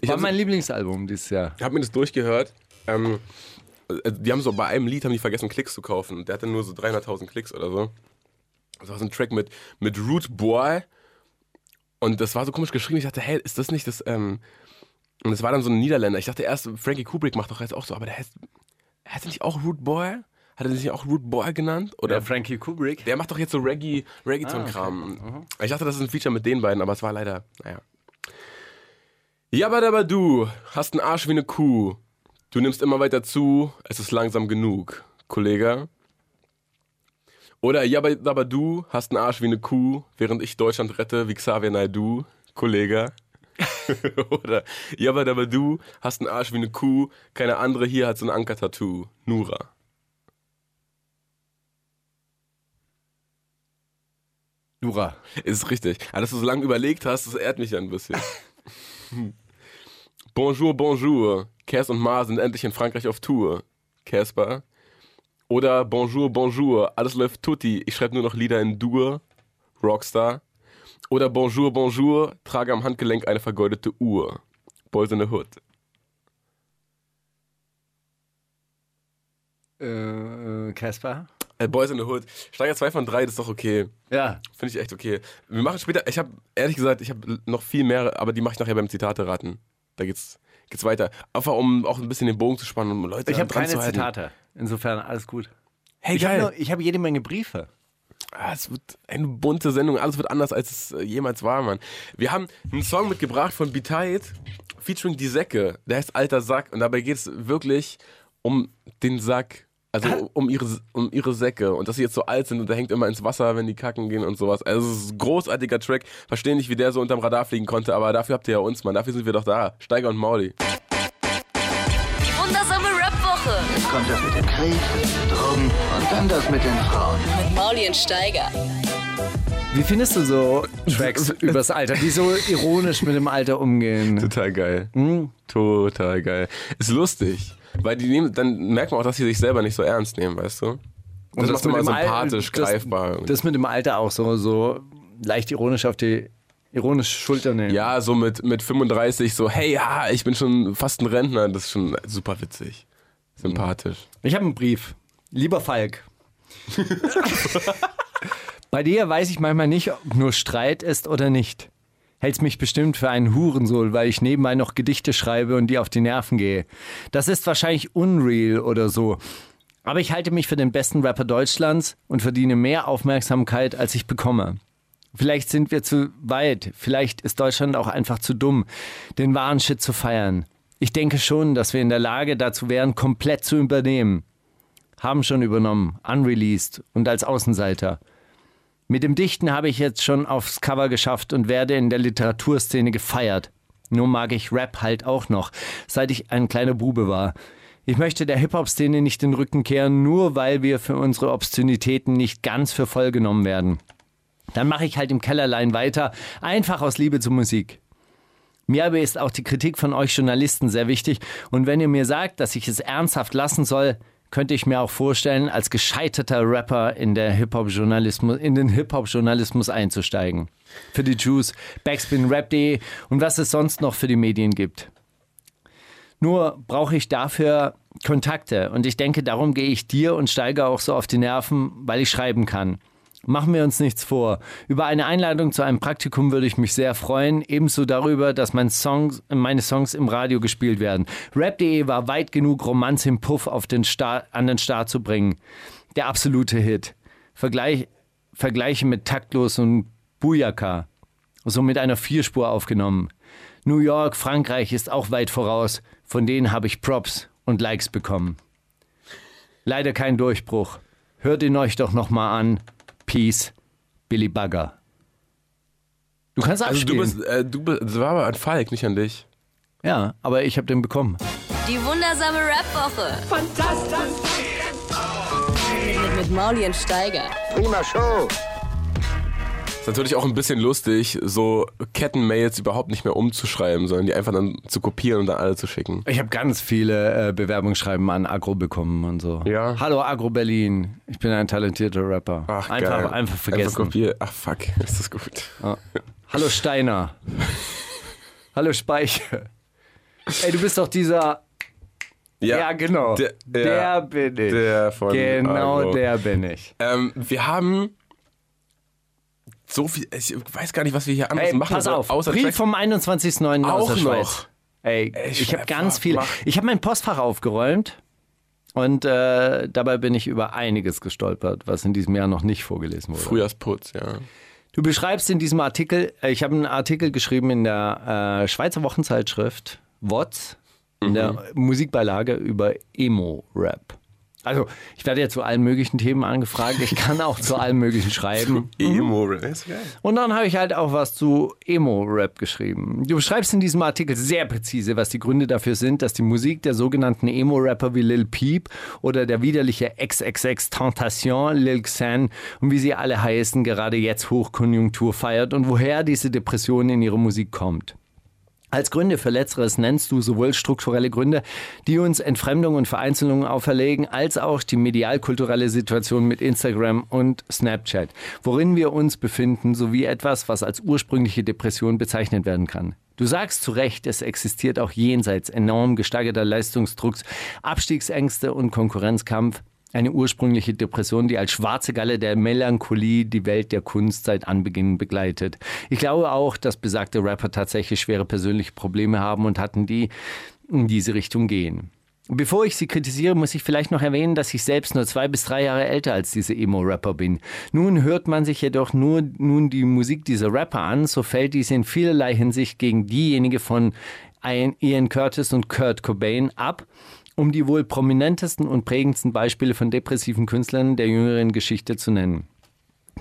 [0.00, 1.54] ich War mein Lieblingsalbum dieses Jahr.
[1.58, 2.54] Ich habe mir das durchgehört.
[2.86, 3.18] Ähm,
[3.88, 6.18] äh, die haben so bei einem Lied haben die vergessen Klicks zu kaufen.
[6.18, 7.90] Und der hatte nur so 300.000 Klicks oder so.
[8.78, 10.82] Das war so ein Track mit, mit Root Boy.
[12.00, 12.98] Und das war so komisch geschrieben.
[12.98, 14.02] Ich dachte, hey, ist das nicht das?
[14.06, 14.40] Ähm
[15.22, 16.18] und es war dann so ein Niederländer.
[16.18, 18.32] Ich dachte erst, Frankie Kubrick macht doch jetzt auch so, aber der heißt,
[19.06, 20.16] heißt er nicht auch Root Boy?
[20.56, 21.94] Hat er sich nicht auch Root Boy genannt?
[21.98, 23.04] Oder Oder Frankie Kubrick.
[23.04, 25.46] der macht doch jetzt so Reggae, Reggaeton-Kram.
[25.60, 27.80] Ich dachte, das ist ein Feature mit den beiden, aber es war leider, naja.
[29.50, 31.96] Jabba du, hast einen Arsch wie eine Kuh.
[32.50, 35.88] Du nimmst immer weiter zu, es ist langsam genug, Kollege.
[37.62, 41.70] Oder Jabba du, hast einen Arsch wie eine Kuh, während ich Deutschland rette wie Xavier
[41.70, 42.24] Naidoo,
[42.54, 43.12] Kollege.
[44.30, 44.64] Oder
[44.96, 49.08] Jabba du, hast einen Arsch wie eine Kuh, keine andere hier hat so ein Anker-Tattoo,
[49.26, 49.68] Nura.
[54.80, 55.14] Nura.
[55.44, 55.98] Ist richtig.
[56.12, 58.18] Aber dass du so lange überlegt hast, das ehrt mich ja ein bisschen.
[60.34, 61.48] bonjour, bonjour.
[61.66, 63.62] Kers und Mar sind endlich in Frankreich auf Tour.
[64.06, 64.62] Casper.
[65.50, 66.92] Oder Bonjour, bonjour.
[66.96, 67.82] Alles läuft tutti.
[67.84, 69.20] Ich schreibe nur noch Lieder in Dur.
[69.82, 70.42] Rockstar.
[71.08, 72.36] Oder Bonjour, bonjour.
[72.44, 74.40] Trage am Handgelenk eine vergoldete Uhr.
[74.92, 75.48] Boys in the Hood.
[79.80, 81.26] Äh, Casper?
[81.58, 82.26] Äh, Boys in the Hood.
[82.52, 83.88] Steiger 2 von 3, das ist doch okay.
[84.10, 84.40] Ja.
[84.56, 85.18] Finde ich echt okay.
[85.48, 88.52] Wir machen später, ich habe ehrlich gesagt, ich habe noch viel mehr, aber die mache
[88.52, 89.58] ich nachher beim Zitate raten.
[89.96, 90.38] Da geht's,
[90.70, 91.10] geht's weiter.
[91.32, 93.66] Einfach um auch ein bisschen den Bogen zu spannen, um Leute Ich habe keine.
[93.66, 94.30] Zitate.
[94.54, 95.48] Insofern alles gut.
[96.00, 97.68] Hey, Ich habe habe jede Menge Briefe.
[98.32, 101.80] Ah, es wird eine bunte Sendung, alles wird anders, als es äh, jemals war, Mann.
[102.16, 104.22] Wir haben einen Song mitgebracht von Betide,
[104.78, 105.78] featuring Die Säcke.
[105.86, 107.98] Der heißt Alter Sack und dabei geht es wirklich
[108.42, 108.68] um
[109.02, 109.66] den Sack.
[109.92, 112.76] Also um ihre, um ihre Säcke und dass sie jetzt so alt sind und der
[112.76, 114.62] hängt immer ins Wasser, wenn die kacken gehen und sowas.
[114.62, 116.04] Also es ist ein großartiger Track.
[116.28, 118.84] Verstehe nicht, wie der so unterm Radar fliegen konnte, aber dafür habt ihr ja uns,
[118.84, 118.94] Mann.
[118.94, 119.74] Dafür sind wir doch da.
[119.80, 120.54] Steiger und Mauli.
[123.80, 126.74] Jetzt kommt das mit dem Krieg, das mit den Drogen und dann das mit den
[126.90, 127.18] Frauen.
[127.46, 128.50] mit Mauli und Steiger.
[129.72, 134.18] Wie findest du so Tracks übers Alter, die so ironisch mit dem Alter umgehen?
[134.18, 134.90] Total geil.
[134.92, 135.30] Hm?
[135.46, 136.48] Total geil.
[136.78, 137.54] Ist lustig.
[137.82, 140.36] Weil die nehmen, dann merkt man auch, dass sie sich selber nicht so ernst nehmen,
[140.36, 140.66] weißt du?
[140.66, 140.80] Und
[141.36, 143.22] das, macht immer dem Al- sympathisch, das, greifbar.
[143.24, 144.80] Das mit dem Alter auch so, so
[145.24, 146.28] leicht ironisch auf die
[146.72, 147.72] ironische Schulter nehmen.
[147.74, 151.48] ja, so mit, mit 35, so, hey, ja, ich bin schon fast ein Rentner.
[151.48, 152.86] Das ist schon super witzig.
[153.40, 153.98] Sympathisch.
[154.22, 154.94] Ich habe einen Brief.
[155.30, 156.04] Lieber Falk.
[158.70, 161.70] Bei dir weiß ich manchmal nicht, ob nur Streit ist oder nicht.
[162.18, 165.88] Hältst mich bestimmt für einen Hurensohn, weil ich nebenbei noch Gedichte schreibe und dir auf
[165.88, 166.66] die Nerven gehe.
[167.12, 169.16] Das ist wahrscheinlich unreal oder so.
[169.82, 174.06] Aber ich halte mich für den besten Rapper Deutschlands und verdiene mehr Aufmerksamkeit, als ich
[174.06, 174.56] bekomme.
[175.14, 178.66] Vielleicht sind wir zu weit, vielleicht ist Deutschland auch einfach zu dumm,
[179.18, 180.44] den wahren Shit zu feiern.
[180.82, 184.24] Ich denke schon, dass wir in der Lage dazu wären, komplett zu übernehmen.
[184.98, 188.00] Haben schon übernommen, unreleased und als Außenseiter.
[188.88, 192.92] Mit dem Dichten habe ich jetzt schon aufs Cover geschafft und werde in der Literaturszene
[192.92, 193.52] gefeiert.
[193.90, 195.50] Nur mag ich Rap halt auch noch,
[195.86, 197.34] seit ich ein kleiner Bube war.
[197.84, 202.42] Ich möchte der Hip-Hop-Szene nicht den Rücken kehren, nur weil wir für unsere Obszönitäten nicht
[202.42, 203.80] ganz für voll genommen werden.
[204.54, 207.79] Dann mache ich halt im Kellerlein weiter, einfach aus Liebe zur Musik.
[208.70, 211.18] Mir aber ist auch die Kritik von euch Journalisten sehr wichtig
[211.50, 213.98] und wenn ihr mir sagt, dass ich es ernsthaft lassen soll,
[214.30, 218.68] könnte ich mir auch vorstellen, als gescheiterter Rapper in, der Hip -Hop -Journalismus, in den
[218.68, 220.50] Hip-Hop-Journalismus einzusteigen.
[220.92, 224.92] Für die Juice, Backspinrap.de und was es sonst noch für die Medien gibt.
[226.20, 227.74] Nur brauche ich dafür
[228.06, 231.72] Kontakte und ich denke, darum gehe ich dir und steige auch so auf die Nerven,
[231.74, 232.78] weil ich schreiben kann.
[233.30, 234.40] Machen wir uns nichts vor.
[234.66, 237.42] Über eine Einladung zu einem Praktikum würde ich mich sehr freuen.
[237.42, 241.06] Ebenso darüber, dass mein Songs, meine Songs im Radio gespielt werden.
[241.36, 245.36] Rap.de war weit genug, Romanz im Puff auf den Start, an den Start zu bringen.
[245.94, 246.96] Der absolute Hit.
[247.32, 247.86] Vergleich,
[248.32, 249.86] Vergleiche mit Taktlos und
[250.18, 250.88] Bujaka.
[251.44, 253.10] So mit einer Vierspur aufgenommen.
[253.64, 255.82] New York, Frankreich ist auch weit voraus.
[256.02, 258.38] Von denen habe ich Props und Likes bekommen.
[259.64, 260.80] Leider kein Durchbruch.
[261.18, 262.58] Hört ihn euch doch nochmal an.
[263.10, 263.52] Peace,
[264.08, 264.78] Billy Bugger.
[266.36, 267.16] Du kannst Also du abspielen.
[267.18, 269.26] bist, äh, du bist, das war aber an Falk, nicht an dich.
[269.82, 271.16] ja, aber ich habe den bekommen.
[271.66, 273.18] Die wundersame Rap-Woche.
[273.28, 274.44] Fantastisch.
[276.04, 277.24] Mit, mit Mauli und Steiger.
[277.52, 278.28] Prima Show.
[279.80, 284.32] Ist natürlich auch ein bisschen lustig, so Kettenmails überhaupt nicht mehr umzuschreiben, sondern die einfach
[284.32, 286.04] dann zu kopieren und dann alle zu schicken.
[286.06, 289.42] Ich habe ganz viele äh, Bewerbungsschreiben an Agro bekommen und so.
[289.46, 289.76] Ja.
[289.80, 292.44] Hallo Agro Berlin, ich bin ein talentierter Rapper.
[292.46, 293.06] Ach, einfach, geil.
[293.08, 293.68] einfach vergessen.
[293.68, 294.14] Einfach kopieren.
[294.18, 295.48] Ach fuck, ist das gut.
[295.62, 295.78] Ja.
[296.28, 297.14] Hallo Steiner.
[298.54, 299.46] Hallo Speiche.
[300.44, 301.42] Ey, du bist doch dieser.
[302.42, 303.14] Ja, genau.
[303.16, 304.52] Der, Der, ja, bin ich.
[304.52, 305.92] der von genau Agro.
[305.92, 306.74] der bin ich.
[306.78, 307.96] Ähm, wir haben
[309.70, 311.74] so viel, ich weiß gar nicht, was wir hier anderes Ey, machen.
[311.74, 312.10] pass sollen, auf.
[312.10, 313.64] Außer Brief vom 21.09.
[313.64, 314.26] aus Auch der Schweiz.
[314.26, 314.46] noch.
[314.82, 316.14] Ey, Ey, ich habe ganz viel.
[316.16, 316.26] mach.
[316.44, 318.02] Ich habe mein Postfach aufgeräumt
[318.74, 323.14] und äh, dabei bin ich über einiges gestolpert, was in diesem Jahr noch nicht vorgelesen
[323.14, 323.22] wurde.
[323.22, 324.18] Frühjahrsputz, ja.
[324.72, 328.82] Du beschreibst in diesem Artikel, äh, ich habe einen Artikel geschrieben in der äh, Schweizer
[328.82, 330.56] Wochenzeitschrift WOTS,
[331.02, 333.98] in der Musikbeilage über Emo-Rap.
[334.44, 336.78] Also, ich werde ja zu allen möglichen Themen angefragt.
[336.80, 338.70] Ich kann auch zu allem möglichen schreiben.
[338.78, 339.78] Emo, ist geil.
[340.02, 343.02] Und dann habe ich halt auch was zu Emo-Rap geschrieben.
[343.06, 346.62] Du beschreibst in diesem Artikel sehr präzise, was die Gründe dafür sind, dass die Musik
[346.62, 348.68] der sogenannten Emo-Rapper wie Lil Peep
[349.02, 355.12] oder der widerliche XXX Tentation, Lil Xan und wie sie alle heißen, gerade jetzt Hochkonjunktur
[355.12, 357.96] feiert und woher diese Depression in ihre Musik kommt.
[358.72, 361.42] Als Gründe für Letzteres nennst du sowohl strukturelle Gründe,
[361.88, 368.10] die uns Entfremdung und Vereinzelung auferlegen, als auch die medialkulturelle Situation mit Instagram und Snapchat,
[368.44, 372.94] worin wir uns befinden, sowie etwas, was als ursprüngliche Depression bezeichnet werden kann.
[373.16, 377.24] Du sagst zu Recht, es existiert auch jenseits enorm gesteigerter Leistungsdrucks,
[377.62, 383.80] Abstiegsängste und Konkurrenzkampf eine ursprüngliche Depression, die als schwarze Galle der Melancholie die Welt der
[383.80, 385.58] Kunst seit Anbeginn begleitet.
[385.88, 390.08] Ich glaube auch, dass besagte Rapper tatsächlich schwere persönliche Probleme haben und hatten, die
[390.68, 391.90] in diese Richtung gehen.
[392.32, 395.44] Bevor ich sie kritisiere, muss ich vielleicht noch erwähnen, dass ich selbst nur zwei bis
[395.44, 397.40] drei Jahre älter als diese Emo-Rapper bin.
[397.72, 401.72] Nun hört man sich jedoch nur nun die Musik dieser Rapper an, so fällt dies
[401.72, 403.92] in vielerlei Hinsicht gegen diejenige von
[404.44, 406.86] Ian Curtis und Kurt Cobain ab
[407.40, 412.44] um die wohl prominentesten und prägendsten Beispiele von depressiven Künstlern der jüngeren Geschichte zu nennen.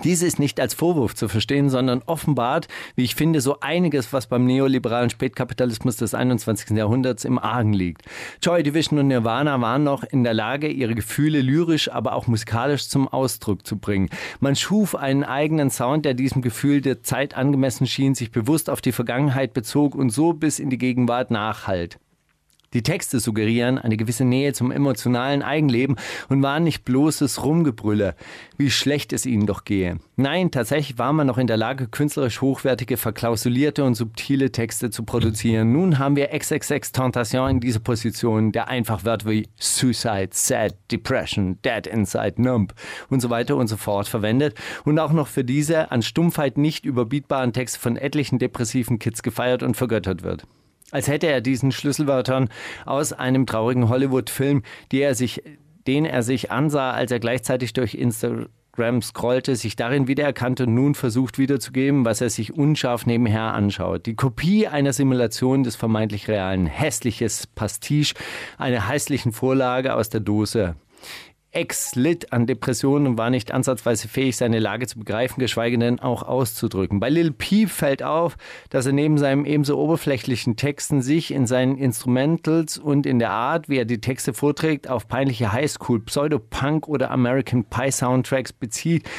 [0.04, 4.28] Dies ist nicht als Vorwurf zu verstehen, sondern offenbart, wie ich finde, so einiges, was
[4.28, 6.78] beim neoliberalen Spätkapitalismus des 21.
[6.78, 8.04] Jahrhunderts im Argen liegt.
[8.42, 12.88] Joy Division und Nirvana waren noch in der Lage, ihre Gefühle lyrisch, aber auch musikalisch
[12.88, 14.10] zum Ausdruck zu bringen.
[14.40, 18.80] Man schuf einen eigenen Sound, der diesem Gefühl der Zeit angemessen schien, sich bewusst auf
[18.80, 22.00] die Vergangenheit bezog und so bis in die Gegenwart nachhalt.
[22.74, 25.96] Die Texte suggerieren eine gewisse Nähe zum emotionalen Eigenleben
[26.28, 28.14] und waren nicht bloßes Rumgebrülle,
[28.58, 29.98] wie schlecht es ihnen doch gehe.
[30.18, 35.04] Nein, tatsächlich war man noch in der Lage, künstlerisch hochwertige, verklausulierte und subtile Texte zu
[35.04, 35.72] produzieren.
[35.72, 41.58] Nun haben wir XXX Tentation in dieser Position, der einfach Wörter wie Suicide, Sad, Depression,
[41.66, 42.76] Dead Inside, Numb
[43.10, 44.54] und so weiter und so fort verwendet
[44.86, 49.64] und auch noch für diese an Stumpfheit nicht überbietbaren Texte von etlichen depressiven Kids gefeiert
[49.64, 50.46] und vergöttert wird
[50.92, 52.50] als hätte er diesen Schlüsselwörtern
[52.86, 59.76] aus einem traurigen Hollywood-Film, den er sich ansah, als er gleichzeitig durch Instagram scrollte, sich
[59.76, 64.06] darin wiedererkannte und nun versucht wiederzugeben, was er sich unscharf nebenher anschaut.
[64.06, 66.66] Die Kopie einer Simulation des vermeintlich realen.
[66.66, 68.16] Hässliches Pastiche
[68.58, 70.76] einer hässlichen Vorlage aus der Dose.
[71.52, 76.00] Ex litt an Depressionen und war nicht ansatzweise fähig, seine Lage zu begreifen, geschweige denn
[76.00, 77.00] auch auszudrücken.
[77.00, 78.38] Bei Lil Peep fällt auf,
[78.70, 83.68] dass er neben seinen ebenso oberflächlichen Texten sich in seinen Instrumentals und in der Art,
[83.68, 89.10] wie er die Texte vorträgt, auf peinliche Highschool, Pseudo-Punk oder American Pie Soundtracks bezieht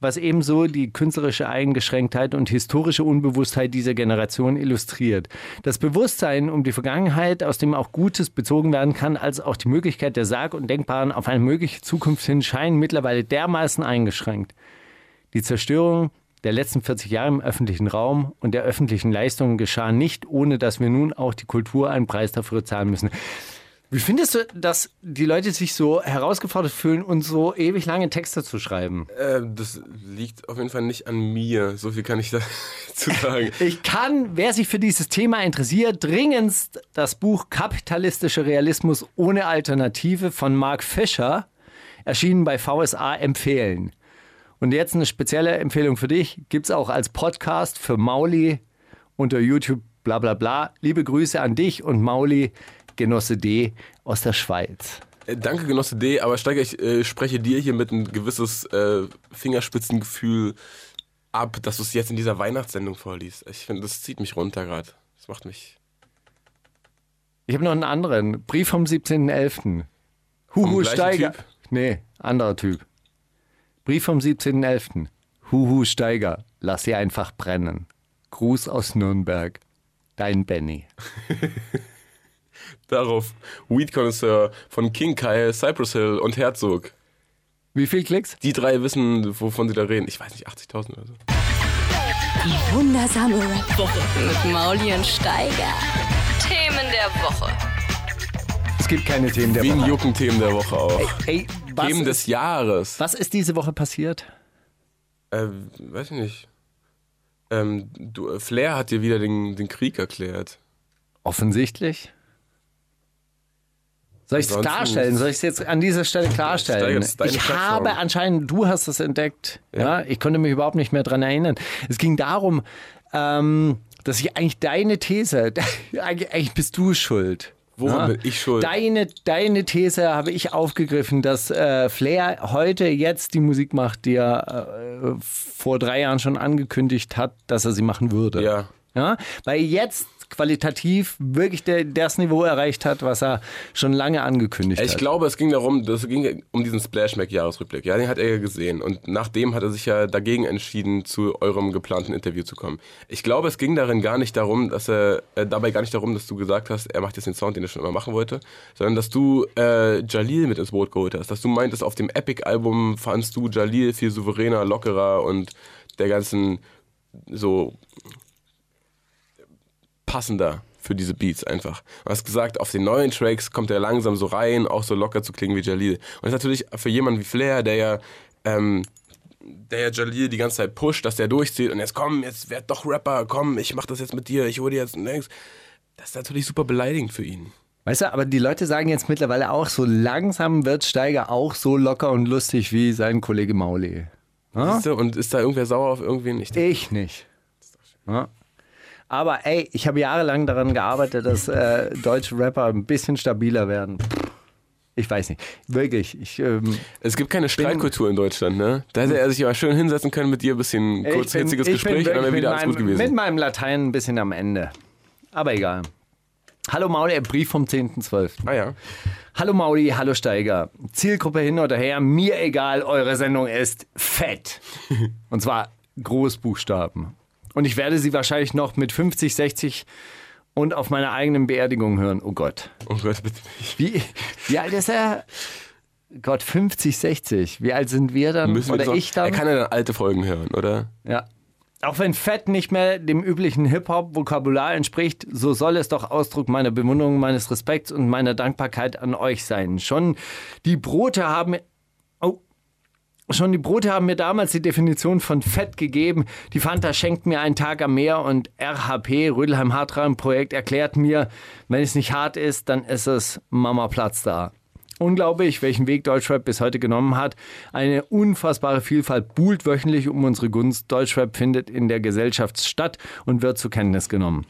[0.00, 5.28] was ebenso die künstlerische Eingeschränktheit und historische Unbewusstheit dieser Generation illustriert.
[5.62, 9.68] Das Bewusstsein um die Vergangenheit, aus dem auch Gutes bezogen werden kann, als auch die
[9.68, 14.54] Möglichkeit der Sarg und Denkbaren auf eine mögliche Zukunft hin, scheinen mittlerweile dermaßen eingeschränkt.
[15.34, 16.10] Die Zerstörung
[16.44, 20.80] der letzten 40 Jahre im öffentlichen Raum und der öffentlichen Leistungen geschah nicht, ohne dass
[20.80, 23.10] wir nun auch die Kultur einen Preis dafür zahlen müssen.
[23.92, 28.44] Wie findest du, dass die Leute sich so herausgefordert fühlen und so ewig lange Texte
[28.44, 29.08] zu schreiben?
[29.18, 31.76] Äh, das liegt auf jeden Fall nicht an mir.
[31.76, 33.50] So viel kann ich dazu sagen.
[33.58, 40.30] ich kann, wer sich für dieses Thema interessiert, dringendst das Buch Kapitalistischer Realismus ohne Alternative
[40.30, 41.48] von Mark Fischer,
[42.04, 43.90] erschienen bei VSA, empfehlen.
[44.60, 48.60] Und jetzt eine spezielle Empfehlung für dich, gibt es auch als Podcast für Mauli
[49.16, 50.74] unter YouTube, bla bla bla.
[50.80, 52.52] Liebe Grüße an dich und Mauli.
[52.96, 53.72] Genosse D
[54.04, 55.00] aus der Schweiz.
[55.26, 59.06] Äh, danke, Genosse D, aber Steiger, ich äh, spreche dir hier mit ein gewisses äh,
[59.32, 60.54] Fingerspitzengefühl
[61.32, 63.44] ab, dass du es jetzt in dieser Weihnachtssendung vorliest.
[63.48, 64.88] Ich finde, das zieht mich runter gerade.
[65.16, 65.76] Das macht mich.
[67.46, 68.44] Ich habe noch einen anderen.
[68.44, 69.84] Brief vom 17.11.
[70.54, 71.32] Huhu Steiger.
[71.32, 71.44] Typ?
[71.70, 72.84] Nee, anderer Typ.
[73.84, 75.06] Brief vom 17.11.
[75.50, 77.86] Huhu Steiger, lass sie einfach brennen.
[78.30, 79.58] Gruß aus Nürnberg.
[80.16, 80.86] Dein Benny.
[82.90, 83.32] Darauf
[83.68, 86.92] Weed Connoisseur von King Kyle, Cypress Hill und Herzog.
[87.72, 88.36] Wie viel Klicks?
[88.42, 90.06] Die drei wissen, wovon sie da reden.
[90.08, 91.14] Ich weiß nicht, 80.000 oder so.
[92.44, 95.72] Die wundersame Rap-Woche mit Mauli und Steiger.
[96.42, 97.52] Themen der Woche.
[98.80, 99.88] Es gibt keine Themen der Wien Woche.
[99.88, 100.98] jucken Themen der Woche auch.
[101.26, 102.98] Ey, ey, Themen des ist, Jahres.
[102.98, 104.24] Was ist diese Woche passiert?
[105.30, 105.46] Äh,
[105.78, 106.48] weiß ich nicht.
[107.50, 110.58] Ähm, du, Flair hat dir wieder den, den Krieg erklärt.
[111.22, 112.12] Offensichtlich.
[114.30, 115.16] Soll ich es darstellen?
[115.16, 117.04] Soll ich es jetzt an dieser Stelle klarstellen?
[117.24, 119.58] Ich habe anscheinend, du hast es entdeckt.
[119.74, 120.00] Ja.
[120.00, 120.06] ja.
[120.06, 121.56] Ich konnte mich überhaupt nicht mehr daran erinnern.
[121.88, 122.62] Es ging darum,
[123.12, 125.52] ähm, dass ich eigentlich deine These,
[126.00, 127.54] eigentlich bist du schuld.
[127.76, 128.06] Woran ja?
[128.06, 128.62] bin ich schuld?
[128.62, 134.14] Deine, deine These habe ich aufgegriffen, dass äh, Flair heute jetzt die Musik macht, die
[134.14, 134.68] er
[135.02, 138.44] äh, vor drei Jahren schon angekündigt hat, dass er sie machen würde.
[138.44, 138.68] Ja.
[138.94, 139.16] Ja?
[139.44, 143.40] Weil jetzt qualitativ wirklich der, das Niveau erreicht hat, was er
[143.74, 144.94] schon lange angekündigt ich hat.
[144.94, 147.84] Ich glaube, es ging darum, es ging um diesen Splashback-Jahresrückblick.
[147.84, 148.80] Ja, den hat er ja gesehen.
[148.80, 152.80] Und nachdem hat er sich ja dagegen entschieden, zu eurem geplanten Interview zu kommen.
[153.08, 156.14] Ich glaube, es ging darin gar nicht darum, dass er, äh, dabei gar nicht darum,
[156.14, 158.40] dass du gesagt hast, er macht jetzt den Sound, den er schon immer machen wollte,
[158.74, 161.30] sondern dass du äh, Jalil mit ins Boot geholt hast.
[161.30, 165.50] Dass du meintest, auf dem Epic-Album fandst du Jalil viel souveräner, lockerer und
[165.98, 166.60] der ganzen
[167.28, 167.74] so
[170.10, 171.82] passender für diese Beats einfach.
[172.04, 175.22] Du hast gesagt, auf den neuen Tracks kommt er langsam so rein, auch so locker
[175.22, 175.94] zu klingen wie Jalil.
[175.94, 177.98] Und das ist natürlich für jemanden wie Flair, der ja,
[178.44, 178.82] ähm,
[179.40, 182.68] der ja Jalil die ganze Zeit pusht, dass der durchzieht und jetzt komm, jetzt werd
[182.70, 185.28] doch Rapper, komm, ich mach das jetzt mit dir, ich hole dir jetzt nichts.
[185.96, 187.52] Das ist natürlich super beleidigend für ihn.
[187.84, 191.76] Weißt du, aber die Leute sagen jetzt mittlerweile auch, so langsam wird Steiger auch so
[191.76, 194.06] locker und lustig wie sein Kollege Mauli.
[194.54, 194.80] Ja?
[194.92, 196.56] Und ist da irgendwer sauer auf irgendwen nicht?
[196.56, 197.26] Ich nicht.
[198.06, 198.28] Ja.
[199.10, 203.98] Aber ey, ich habe jahrelang daran gearbeitet, dass äh, deutsche Rapper ein bisschen stabiler werden.
[204.94, 205.42] Ich weiß nicht.
[205.66, 206.16] Wirklich.
[206.20, 208.84] Ich, ähm, es gibt keine Streitkultur in Deutschland, ne?
[208.92, 212.14] Da hätte er sich aber schön hinsetzen können mit dir, ein bisschen kurzhitziges Gespräch und
[212.14, 212.98] dann wäre wieder alles gut gewesen.
[212.98, 214.70] Mit meinem Latein ein bisschen am Ende.
[215.32, 215.82] Aber egal.
[216.70, 218.30] Hallo Mauli, Brief vom 10.12.
[218.46, 218.74] Ah ja.
[219.34, 220.70] Hallo Mauli, hallo Steiger.
[220.92, 224.60] Zielgruppe hin oder her, mir egal, eure Sendung ist fett.
[225.30, 227.16] Und zwar Großbuchstaben.
[227.54, 229.86] Und ich werde sie wahrscheinlich noch mit 50, 60
[230.54, 232.20] und auf meiner eigenen Beerdigung hören.
[232.22, 232.70] Oh Gott.
[232.88, 233.78] Oh Gott, bitte nicht.
[233.78, 234.02] Wie,
[234.48, 235.24] wie alt ist er?
[236.22, 237.62] Gott, 50, 60.
[237.62, 238.52] Wie alt sind wir dann?
[238.52, 239.26] Müssen oder wir ich dann?
[239.26, 240.90] Er kann ja dann alte Folgen hören, oder?
[241.04, 241.26] Ja.
[241.82, 246.70] Auch wenn Fett nicht mehr dem üblichen Hip-Hop-Vokabular entspricht, so soll es doch Ausdruck meiner
[246.70, 249.78] Bewunderung, meines Respekts und meiner Dankbarkeit an euch sein.
[249.78, 250.16] Schon
[250.66, 251.56] die Brote haben
[253.32, 256.24] Schon die Brote haben mir damals die Definition von Fett gegeben.
[256.52, 261.28] Die Fanta schenkt mir einen Tag am Meer und RHP, Rödelheim Hartrein Projekt, erklärt mir,
[261.68, 264.50] wenn es nicht hart ist, dann ist es Mama Platz da.
[264.98, 267.36] Unglaublich, welchen Weg Deutschrap bis heute genommen hat.
[267.72, 270.90] Eine unfassbare Vielfalt buhlt wöchentlich um unsere Gunst.
[270.90, 274.44] Deutschrap findet in der Gesellschaft statt und wird zur Kenntnis genommen.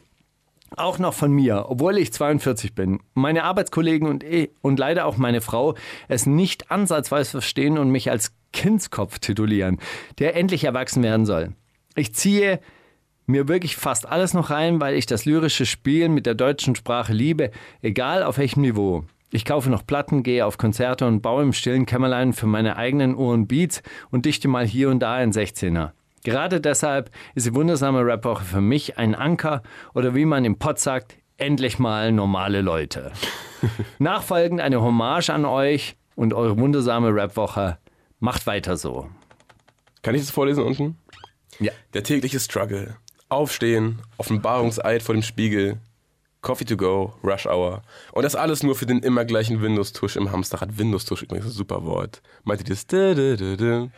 [0.77, 3.01] Auch noch von mir, obwohl ich 42 bin.
[3.13, 5.75] Meine Arbeitskollegen und ich und leider auch meine Frau
[6.07, 9.79] es nicht ansatzweise verstehen und mich als Kindskopf titulieren,
[10.17, 11.53] der endlich erwachsen werden soll.
[11.95, 12.61] Ich ziehe
[13.25, 17.11] mir wirklich fast alles noch rein, weil ich das lyrische Spielen mit der deutschen Sprache
[17.11, 19.03] liebe, egal auf welchem Niveau.
[19.29, 23.15] Ich kaufe noch Platten, gehe auf Konzerte und baue im stillen Kämmerlein für meine eigenen
[23.15, 25.91] Ohren Beats und dichte mal hier und da ein 16er.
[26.23, 30.79] Gerade deshalb ist die wundersame Rapwoche für mich ein Anker oder wie man im Pott
[30.79, 33.11] sagt, endlich mal normale Leute.
[33.99, 37.77] Nachfolgend eine Hommage an euch und eure wundersame Rapwoche.
[38.19, 39.09] Macht weiter so.
[40.03, 40.97] Kann ich das vorlesen unten?
[41.59, 41.71] Ja.
[41.93, 42.95] Der tägliche Struggle.
[43.29, 45.79] Aufstehen, Offenbarungseid vor dem Spiegel,
[46.41, 47.83] Coffee to go, Rush Hour.
[48.13, 50.79] Und das alles nur für den immer gleichen Windows-Tusch im Hamsterrad.
[50.79, 52.23] Windows-Tusch übrigens ein super Wort.
[52.43, 52.87] Meint ihr das?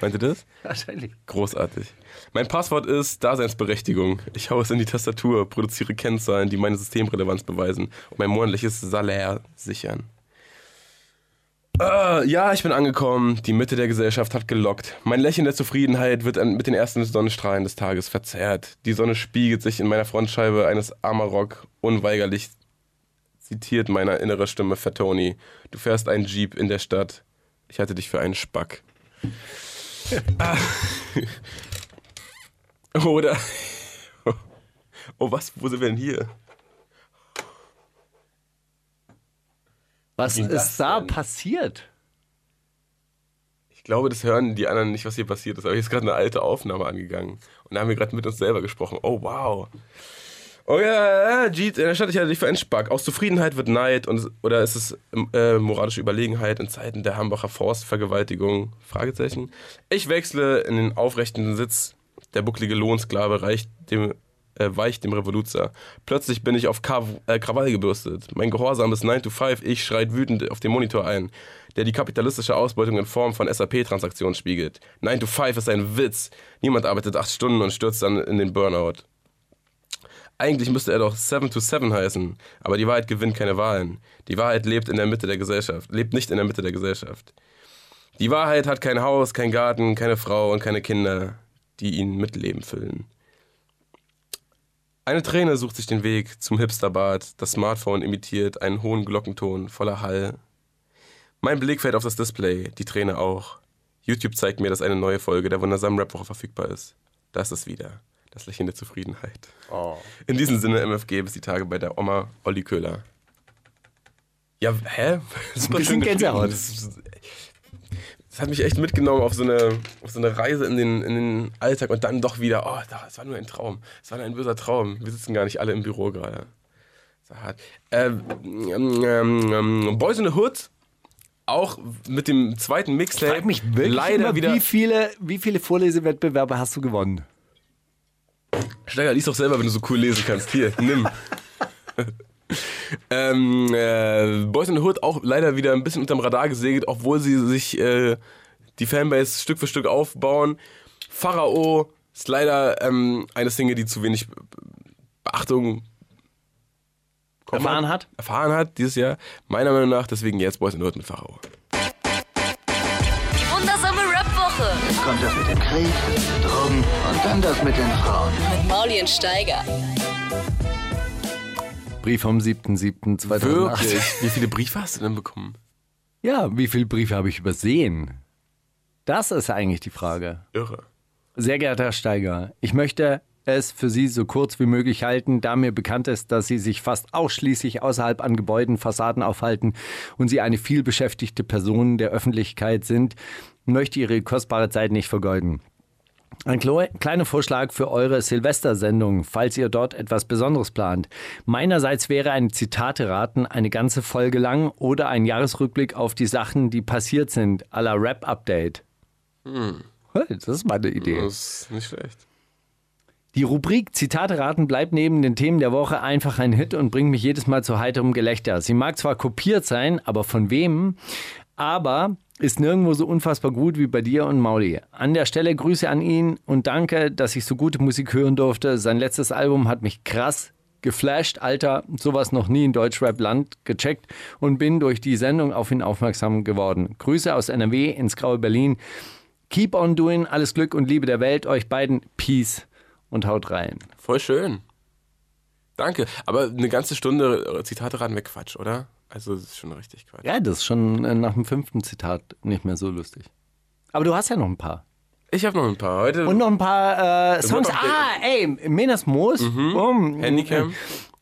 [0.01, 0.45] Meint ihr das?
[0.61, 1.13] Wahrscheinlich.
[1.25, 1.93] Großartig.
[2.33, 4.21] Mein Passwort ist Daseinsberechtigung.
[4.35, 8.81] Ich hau es in die Tastatur, produziere Kennzahlen, die meine Systemrelevanz beweisen und mein monatliches
[8.81, 10.03] Salär sichern.
[11.81, 13.41] Uh, ja, ich bin angekommen.
[13.41, 14.95] Die Mitte der Gesellschaft hat gelockt.
[15.03, 18.77] Mein Lächeln der Zufriedenheit wird mit den ersten Sonnenstrahlen des Tages verzerrt.
[18.85, 21.65] Die Sonne spiegelt sich in meiner Frontscheibe eines Amarok.
[21.81, 22.49] Unweigerlich
[23.39, 25.35] zitiert meine innere Stimme Fatoni.
[25.71, 27.23] Du fährst einen Jeep in der Stadt.
[27.67, 28.83] Ich halte dich für einen Spack.
[30.37, 30.57] Ah.
[33.05, 33.35] Oder.
[35.19, 35.51] Oh, was?
[35.55, 36.29] Wo sind wir denn hier?
[40.15, 41.07] Was ist da denn?
[41.07, 41.83] passiert?
[43.69, 45.65] Ich glaube, das hören die anderen nicht, was hier passiert ist.
[45.65, 47.39] Aber hier ist gerade eine alte Aufnahme angegangen.
[47.63, 48.97] Und da haben wir gerade mit uns selber gesprochen.
[49.01, 49.67] Oh, wow.
[50.65, 52.89] Oh ja, ja, Jeet, in der Stadt, ich halte dich für einen Spack.
[52.89, 54.97] Aus Zufriedenheit wird Neid und, oder ist es
[55.33, 58.71] äh, moralische Überlegenheit in Zeiten der Hambacher Forstvergewaltigung?
[58.79, 59.51] Fragezeichen.
[59.89, 61.95] Ich wechsle in den aufrechten Sitz.
[62.33, 64.13] Der bucklige Lohnsklave reicht dem,
[64.55, 65.71] äh, weicht dem Revoluzer.
[66.05, 68.27] Plötzlich bin ich auf Kav äh, Krawall gebürstet.
[68.35, 69.63] Mein Gehorsam ist 9 to 5.
[69.63, 71.31] Ich schreit wütend auf den Monitor ein,
[71.75, 74.79] der die kapitalistische Ausbeutung in Form von SAP-Transaktionen spiegelt.
[75.01, 76.29] 9 to 5 ist ein Witz.
[76.61, 79.03] Niemand arbeitet 8 Stunden und stürzt dann in den Burnout.
[80.37, 83.99] Eigentlich müsste er doch 7 to 7 heißen, aber die Wahrheit gewinnt keine Wahlen.
[84.27, 87.33] Die Wahrheit lebt in der Mitte der Gesellschaft, lebt nicht in der Mitte der Gesellschaft.
[88.19, 91.39] Die Wahrheit hat kein Haus, kein Garten, keine Frau und keine Kinder,
[91.79, 93.05] die ihn mit Leben füllen.
[95.05, 100.01] Eine Träne sucht sich den Weg zum Hipsterbad, das Smartphone imitiert einen hohen Glockenton voller
[100.01, 100.35] Hall.
[101.41, 103.59] Mein Blick fällt auf das Display, die Träne auch.
[104.03, 106.95] YouTube zeigt mir, dass eine neue Folge der wundersamen Rapwoche verfügbar ist.
[107.33, 107.99] Da ist es wieder.
[108.31, 109.49] Das Lächeln der Zufriedenheit.
[110.25, 113.03] In diesem Sinne, MFG, bis die Tage bei der Oma Olli Köhler.
[114.61, 115.19] Ja, hä?
[115.55, 116.19] Super bisschen schön geschrieben.
[116.19, 116.51] Gänsehaut.
[118.33, 121.03] Das, das hat mich echt mitgenommen auf so eine, auf so eine Reise in den,
[121.03, 123.77] in den Alltag und dann doch wieder, oh, das war nur ein Traum.
[124.01, 124.97] Es war nur ein böser Traum.
[124.99, 126.47] Wir sitzen gar nicht alle im Büro gerade.
[127.29, 127.61] So hart.
[127.91, 130.71] Ähm, ähm, ähm, Boys in the Hood,
[131.45, 131.77] auch
[132.09, 133.27] mit dem zweiten Mixtape.
[133.27, 134.55] Ich frag mich wirklich leider immer, wieder.
[134.55, 137.21] wie viele, wie viele Vorlesewettbewerbe hast du gewonnen?
[138.87, 140.49] Steiger, lies doch selber, wenn du so cool lesen kannst.
[140.49, 141.07] Hier, nimm.
[143.09, 147.19] ähm, äh, Boys in the Hood auch leider wieder ein bisschen unterm Radar gesegelt, obwohl
[147.19, 148.17] sie sich äh,
[148.79, 150.57] die Fanbase Stück für Stück aufbauen.
[151.09, 154.27] Pharao ist leider ähm, eine Single, die zu wenig
[155.23, 155.83] Beachtung
[157.51, 158.07] Erfahren hat?
[158.17, 159.17] Erfahren hat dieses Jahr.
[159.47, 161.39] Meiner Meinung nach, deswegen jetzt Boys in the Hood mit Pharao.
[161.71, 164.71] Die wundersame Rap-Woche
[165.03, 165.93] Kommt das mit dem Krieg,
[166.41, 168.31] Drogen und dann das mit den Frauen.
[168.33, 169.63] mit Mauli und Steiger.
[172.03, 173.41] Brief vom 7.7.2008.
[173.41, 174.21] Wirklich?
[174.21, 175.53] Wie viele Briefe hast du denn bekommen?
[176.21, 178.19] Ja, wie viele Briefe habe ich übersehen?
[179.05, 180.45] Das ist eigentlich die Frage.
[180.51, 180.83] Irre.
[181.35, 185.55] Sehr geehrter Herr Steiger, ich möchte es für Sie so kurz wie möglich halten, da
[185.55, 189.73] mir bekannt ist, dass Sie sich fast ausschließlich außerhalb an Gebäuden, Fassaden aufhalten
[190.17, 193.15] und Sie eine vielbeschäftigte Person der Öffentlichkeit sind,
[193.63, 195.61] möchte Ihre kostbare Zeit nicht vergeuden.
[196.45, 201.07] Ein kle- kleiner Vorschlag für eure Silvestersendung, falls ihr dort etwas Besonderes plant.
[201.45, 206.81] Meinerseits wäre ein Zitate-Raten eine ganze Folge lang oder ein Jahresrückblick auf die Sachen, die
[206.81, 208.83] passiert sind, à la Rap-Update.
[209.45, 211.21] Hey, Das ist meine Idee.
[211.21, 212.27] Das ist nicht schlecht.
[213.35, 217.09] Die Rubrik Zitate raten bleibt neben den Themen der Woche einfach ein Hit und bringt
[217.09, 218.61] mich jedes Mal zu heiterem Gelächter.
[218.61, 220.97] Sie mag zwar kopiert sein, aber von wem?
[221.55, 224.81] Aber ist nirgendwo so unfassbar gut wie bei dir und Mauli.
[224.91, 228.77] An der Stelle Grüße an ihn und danke, dass ich so gute Musik hören durfte.
[228.77, 234.05] Sein letztes Album hat mich krass geflasht, Alter, sowas noch nie in Deutschrap-Land gecheckt
[234.39, 236.95] und bin durch die Sendung auf ihn aufmerksam geworden.
[236.99, 238.77] Grüße aus NRW ins graue Berlin.
[239.49, 242.01] Keep on doing, alles Glück und Liebe der Welt, euch beiden.
[242.17, 242.67] Peace
[243.09, 243.79] und haut rein.
[243.97, 244.59] Voll schön.
[245.77, 246.05] Danke.
[246.25, 248.87] Aber eine ganze Stunde Zitate wäre Quatsch, oder?
[249.13, 250.25] Also, das ist schon richtig Quatsch.
[250.25, 253.25] Ja, das ist schon äh, nach dem fünften Zitat nicht mehr so lustig.
[253.91, 254.85] Aber du hast ja noch ein paar.
[255.29, 256.01] Ich habe noch ein paar.
[256.01, 257.69] Heute Und noch ein paar äh, Songs.
[257.69, 259.39] Ah, ey, Menas Moos.
[259.41, 260.19] Boom.
[260.19, 260.73] Handycam.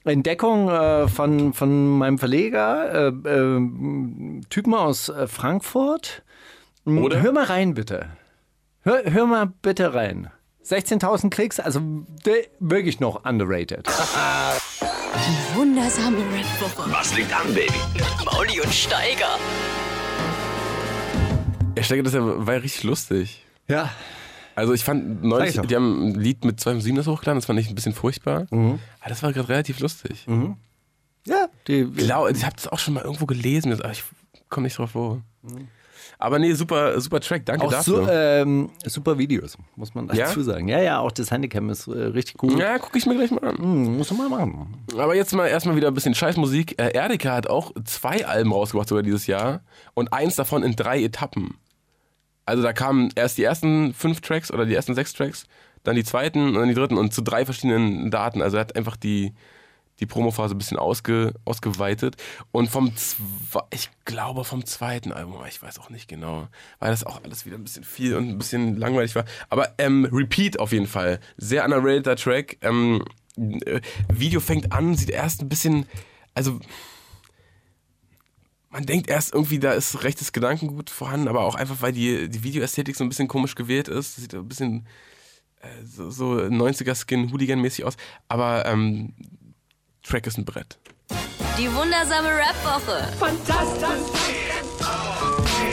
[0.05, 6.23] Entdeckung äh, von, von meinem Verleger, äh, äh, Typen aus äh, Frankfurt.
[6.85, 7.21] Oder?
[7.21, 8.07] Hör mal rein, bitte.
[8.83, 10.31] Hör, hör mal bitte rein.
[10.65, 11.81] 16.000 Klicks, also
[12.59, 13.87] wirklich noch underrated.
[15.55, 16.91] Wundersame Rap-Woche.
[16.91, 17.73] Was liegt an, Baby?
[18.25, 19.37] Mauli und Steiger.
[21.75, 23.45] Er steckt das war ja richtig lustig.
[23.67, 23.91] Ja.
[24.55, 27.59] Also ich fand neulich, ich die haben ein Lied mit 207 das hochgeladen, das fand
[27.59, 28.47] ich ein bisschen furchtbar.
[28.51, 30.25] Aber das war gerade relativ lustig.
[31.27, 34.03] Ja, die, Ich glaube, ich habe das auch schon mal irgendwo gelesen, aber ich
[34.49, 35.21] komme nicht drauf vor.
[36.21, 38.05] Aber nee, super, super Track, danke auch dafür.
[38.05, 40.27] so, ähm, super Videos, muss man Ja?
[40.27, 40.67] dazu sagen.
[40.67, 42.59] Ja, ja, auch das Handycam ist äh, richtig cool.
[42.59, 43.57] ja, gucke ich mir gleich mal an.
[43.57, 44.85] Hm, muss man mal machen.
[44.95, 46.79] Aber jetzt mal erstmal wieder ein bisschen Scheißmusik.
[46.79, 49.61] Äh, Erdika hat auch zwei Alben rausgebracht sogar dieses Jahr
[49.95, 51.55] und eins davon in drei Etappen.
[52.45, 55.45] Also da kamen erst die ersten fünf Tracks oder die ersten sechs Tracks,
[55.83, 58.43] dann die zweiten und dann die dritten und zu drei verschiedenen Daten.
[58.43, 59.33] Also er hat einfach die,
[60.01, 62.17] die Promophase ein bisschen ausge, ausgeweitet.
[62.51, 62.91] Und vom,
[63.71, 66.47] ich glaube vom zweiten Album, ich weiß auch nicht genau,
[66.79, 69.25] weil das auch alles wieder ein bisschen viel und ein bisschen langweilig war.
[69.49, 71.19] Aber ähm, Repeat auf jeden Fall.
[71.37, 72.57] Sehr underrateder Track.
[72.61, 73.05] Ähm,
[73.37, 73.79] äh,
[74.11, 75.85] Video fängt an, sieht erst ein bisschen,
[76.33, 76.59] also
[78.71, 82.43] man denkt erst irgendwie, da ist rechtes Gedankengut vorhanden, aber auch einfach, weil die, die
[82.43, 84.15] Videoästhetik so ein bisschen komisch gewählt ist.
[84.15, 84.87] Sieht ein bisschen
[85.59, 87.97] äh, so, so 90er-Skin, Hooligan-mäßig aus.
[88.29, 89.13] Aber ähm,
[90.03, 90.79] Track ist ein Brett.
[91.57, 93.07] Die wundersame Rap-Woche.
[93.17, 93.85] Fantastisch.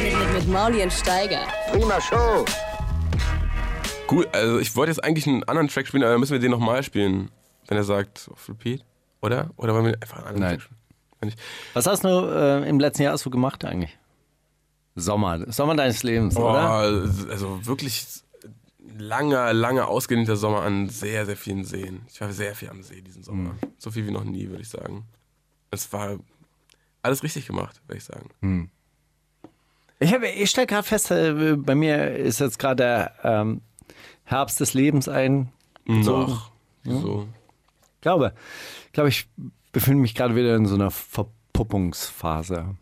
[0.02, 1.40] Mit, mit, mit Mauli und Steiger.
[1.72, 2.44] Prima Show.
[4.10, 6.50] Cool, also ich wollte jetzt eigentlich einen anderen Track spielen, aber dann müssen wir den
[6.50, 7.30] nochmal spielen,
[7.66, 8.84] wenn er sagt auf Repeat.
[9.22, 9.50] Oder?
[9.56, 10.58] Oder wollen wir einfach einen anderen Nein.
[10.58, 10.70] Track
[11.20, 11.34] spielen?
[11.74, 13.98] Was hast du äh, im letzten Jahr so gemacht eigentlich?
[14.94, 16.68] Sommer, Sommer deines Lebens, oh, oder?
[17.30, 18.06] also wirklich
[18.98, 22.02] langer, langer ausgedehnter Sommer an sehr, sehr vielen Seen.
[22.08, 23.54] Ich war sehr viel am See diesen Sommer.
[23.78, 25.04] So viel wie noch nie, würde ich sagen.
[25.70, 26.18] Es war
[27.02, 28.70] alles richtig gemacht, würde ich sagen.
[30.00, 33.60] Ich, hab- ich stelle gerade fest, äh, bei mir ist jetzt gerade der ähm,
[34.24, 35.50] Herbst des Lebens ein.
[35.86, 36.50] Noch.
[36.84, 37.28] So.
[37.96, 38.32] Ich glaube,
[38.86, 39.28] ich glaube, ich
[39.72, 42.76] befinde mich gerade wieder in so einer Verpuppungsphase.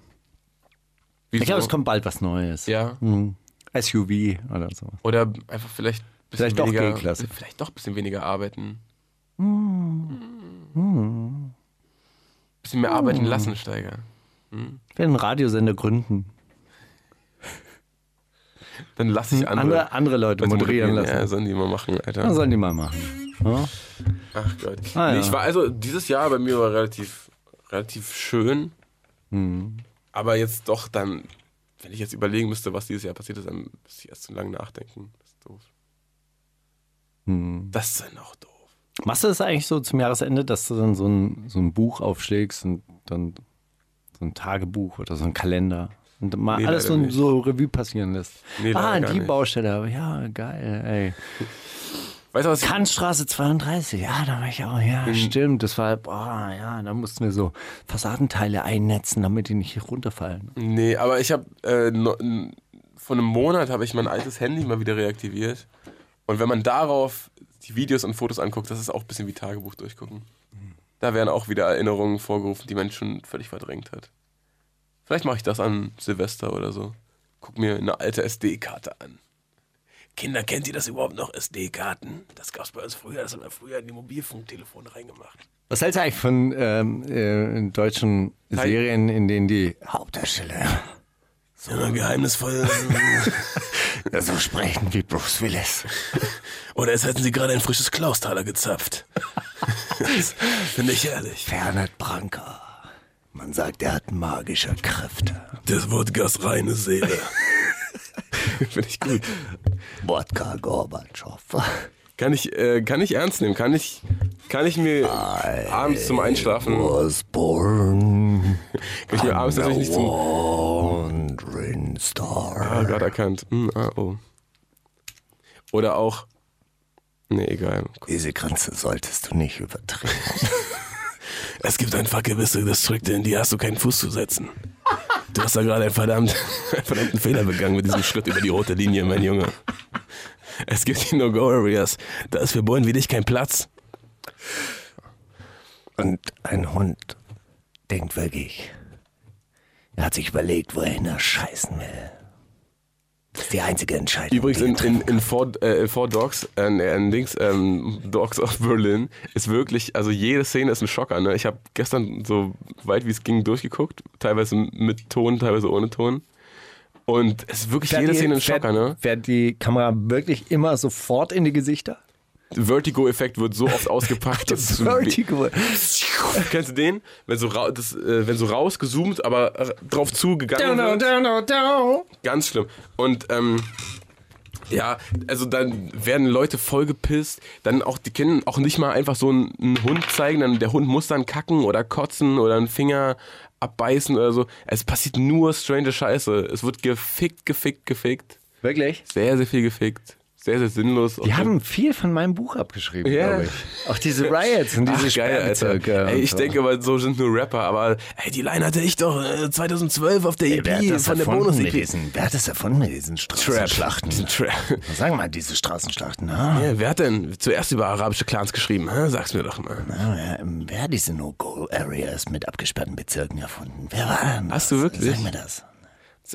[1.30, 1.42] Wieso?
[1.42, 2.66] Ich glaube, es kommt bald was Neues.
[2.66, 2.96] Ja.
[3.00, 3.34] Hm.
[3.80, 4.86] SUV oder so.
[5.02, 7.26] Oder einfach vielleicht ein bisschen Vielleicht doch weniger, G-Klasse.
[7.28, 8.78] Vielleicht doch ein bisschen weniger arbeiten.
[9.38, 10.20] Hm.
[12.62, 13.98] Bisschen mehr arbeiten lassen, Steiger.
[14.50, 16.26] Ich werde einen Radiosender gründen.
[18.96, 21.08] Dann lasse ich andere, Andere, andere Leute moderieren lassen.
[21.08, 22.24] Ja, sollen die mal machen, Alter.
[22.24, 22.98] Was sollen die mal machen?
[23.44, 23.68] Ja?
[24.34, 24.78] Ach Gott.
[24.94, 25.20] Ah, nee, ja.
[25.20, 27.30] ich war also, dieses Jahr bei mir war relativ,
[27.70, 28.72] relativ schön.
[29.30, 29.78] Hm.
[30.12, 31.24] Aber jetzt doch dann,
[31.86, 34.34] wenn ich jetzt überlegen müsste, was dieses Jahr passiert ist, dann müsste ich erst zu
[34.34, 35.12] lange nachdenken.
[35.20, 35.62] Das ist doof.
[37.26, 37.68] Hm.
[37.70, 38.50] Das ist dann auch doof.
[39.04, 42.00] Machst du das eigentlich so zum Jahresende, dass du dann so ein, so ein Buch
[42.00, 43.34] aufschlägst und dann
[44.18, 47.14] so ein Tagebuch oder so ein Kalender und mal Nee, alles so, nicht.
[47.14, 48.32] so Revue passieren lässt?
[48.60, 49.26] Nee, ah, die nicht.
[49.28, 51.14] Baustelle, aber ja, geil, ey.
[52.36, 55.14] Weißt du, was Kantstraße 32, ja, da war ich auch, ja, Mhm.
[55.14, 57.54] stimmt, das war, boah, ja, da mussten wir so
[57.86, 60.50] Fassadenteile einnetzen, damit die nicht runterfallen.
[60.54, 62.14] Nee, aber ich habe äh, no,
[62.94, 65.66] vor einem Monat habe ich mein altes Handy mal wieder reaktiviert.
[66.26, 67.30] Und wenn man darauf
[67.62, 70.20] die Videos und Fotos anguckt, das ist auch ein bisschen wie Tagebuch durchgucken.
[70.98, 74.10] Da werden auch wieder Erinnerungen vorgerufen, die man schon völlig verdrängt hat.
[75.04, 76.92] Vielleicht mache ich das an Silvester oder so.
[77.40, 79.20] Guck mir eine alte SD-Karte an.
[80.16, 82.24] Kinder, kennt ihr das überhaupt noch, SD-Karten?
[82.34, 85.46] Das gab's bei uns früher, das haben wir früher in die Mobilfunktelefone reingemacht.
[85.68, 88.68] Was hältst du eigentlich von ähm, äh, deutschen Hi.
[88.68, 90.82] Serien, in denen die Hauptdarsteller
[91.54, 92.66] So geheimnisvoll.
[94.20, 95.84] so sprechen wie Bruce Willis?
[96.74, 99.04] Oder als hätten sie gerade ein frisches Klaustaler gezapft.
[100.74, 101.46] Finde ich ehrlich.
[101.50, 102.62] Bernhard Branker.
[103.32, 105.42] Man sagt, er hat magische Kräfte.
[105.66, 107.18] Das Wodkas reine Seele.
[108.70, 109.22] Finde ich gut.
[110.04, 111.40] Wodka Gorbatschow.
[112.16, 113.54] Kann ich, äh, kann ich ernst nehmen?
[113.54, 114.00] Kann ich,
[114.48, 118.58] kann ich mir abends zum Einschlafen, Was born
[119.08, 122.56] kann ich mir abends natürlich nicht zum, wandering star.
[122.56, 123.46] ah, gerade erkannt.
[123.50, 124.16] Hm, ah, oh.
[125.72, 126.26] Oder auch,
[127.28, 127.84] nee, egal.
[128.08, 130.14] Diese Grenze solltest du nicht übertreten.
[131.60, 134.50] Es gibt einfach gewisse Distrikte, in die hast du keinen Fuß zu setzen.
[135.32, 136.34] Du hast da gerade einen, verdammt,
[136.72, 139.46] einen verdammten Fehler begangen mit diesem Schritt über die rote Linie, mein Junge.
[140.66, 141.98] Es gibt die No-Go-Areas.
[142.30, 143.68] Da ist für Bullen wie dich kein Platz.
[145.96, 147.16] Und ein Hund
[147.90, 148.72] denkt wirklich,
[149.96, 152.15] er hat sich überlegt, wohin er scheißen will.
[153.36, 154.38] Das ist die einzige Entscheidung.
[154.38, 156.66] Übrigens in, in, in, Four, äh, in Four Dogs, äh,
[156.96, 161.20] in Dings, ähm, Dogs of Berlin, ist wirklich, also jede Szene ist ein Schocker.
[161.20, 161.34] Ne?
[161.34, 162.52] Ich habe gestern so
[162.84, 166.22] weit wie es ging durchgeguckt, teilweise mit Ton, teilweise ohne Ton.
[167.04, 168.96] Und es ist wirklich Fährt jede die- Szene ein fährt- Schocker, ne?
[169.00, 171.98] Fährt die Kamera wirklich immer sofort in die Gesichter?
[172.54, 174.50] Vertigo-Effekt wird so oft ausgepackt.
[174.50, 175.48] dass es- Vertigo.
[176.50, 177.02] Kennst du den?
[177.26, 181.02] Wenn so, ra das, äh, wenn so rausgezoomt, aber drauf zugegangen wird.
[181.02, 182.02] down, down.
[182.22, 182.66] Ganz schlimm.
[182.96, 183.60] Und ähm,
[184.70, 189.28] ja, also dann werden Leute vollgepisst, dann auch, die können auch nicht mal einfach so
[189.28, 193.16] einen, einen Hund zeigen, dann der Hund muss dann kacken oder kotzen oder einen Finger
[193.60, 194.46] abbeißen oder so.
[194.66, 196.48] Es passiert nur strange Scheiße.
[196.52, 198.38] Es wird gefickt, gefickt, gefickt.
[198.62, 199.04] Wirklich?
[199.12, 200.15] Sehr, sehr viel gefickt.
[200.46, 201.16] Sehr, sehr sinnlos.
[201.24, 203.26] Die haben viel von meinem Buch abgeschrieben, Ja.
[203.30, 203.90] glaube ich.
[203.90, 206.06] Auch diese Riots und diese Ach, geil, Alter.
[206.06, 206.36] Ey, ich so.
[206.36, 210.24] denke mal, so sind nur Rapper, aber ey, die Line hatte ich doch äh, 2012
[210.24, 211.88] auf der Ey, EP hat das von der Bonus-EP.
[212.12, 214.08] wer hat das erfunden mit diesen Straßenschlachten?
[214.08, 214.52] Diesen Trap.
[214.96, 216.60] Sag mal, diese Straßenschlachten, ha?
[216.62, 218.88] Ja, wer hat denn zuerst über arabische Clans geschrieben?
[218.88, 219.08] Hä?
[219.08, 219.78] Sag's mir doch mal.
[219.88, 223.88] Ja, ja, wer hat diese No-Go-Areas mit abgesperrten Bezirken erfunden?
[223.90, 224.54] Wer war denn das?
[224.56, 225.10] Hast du wirklich?
[225.10, 225.64] Sag mir das.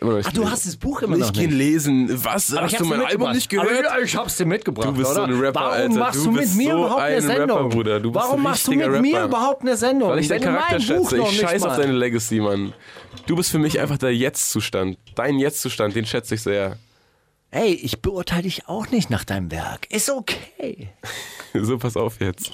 [0.02, 1.50] Ach, du hast das Buch immer noch nicht nicht.
[1.50, 2.10] gelesen.
[2.24, 2.54] Was?
[2.54, 3.88] Aber hast du mein Album nicht gehört?
[3.92, 5.16] Aber ich, hab's dir mitgebracht, Du bist oder?
[5.16, 6.00] so ein Rapper, Warum Alter.
[6.00, 7.58] machst Du du, mit mir so überhaupt eine ein Sendung?
[7.58, 8.00] Rapper, Bruder.
[8.00, 9.26] Du bist Warum machst du mit richtiger mir Rapper.
[9.28, 10.10] überhaupt eine Sendung?
[10.10, 11.18] Weil ich deinen Charakter schätze.
[11.18, 12.74] Ich nicht scheiß auf deine Legacy, Mann.
[13.28, 14.98] Du bist für mich einfach der Jetzt-Zustand.
[15.16, 16.78] Dein Jetzt-Zustand, den schätze ich sehr.
[17.54, 19.92] Ey, ich beurteile dich auch nicht nach deinem Werk.
[19.92, 20.90] Ist okay.
[21.54, 22.54] So, pass auf jetzt.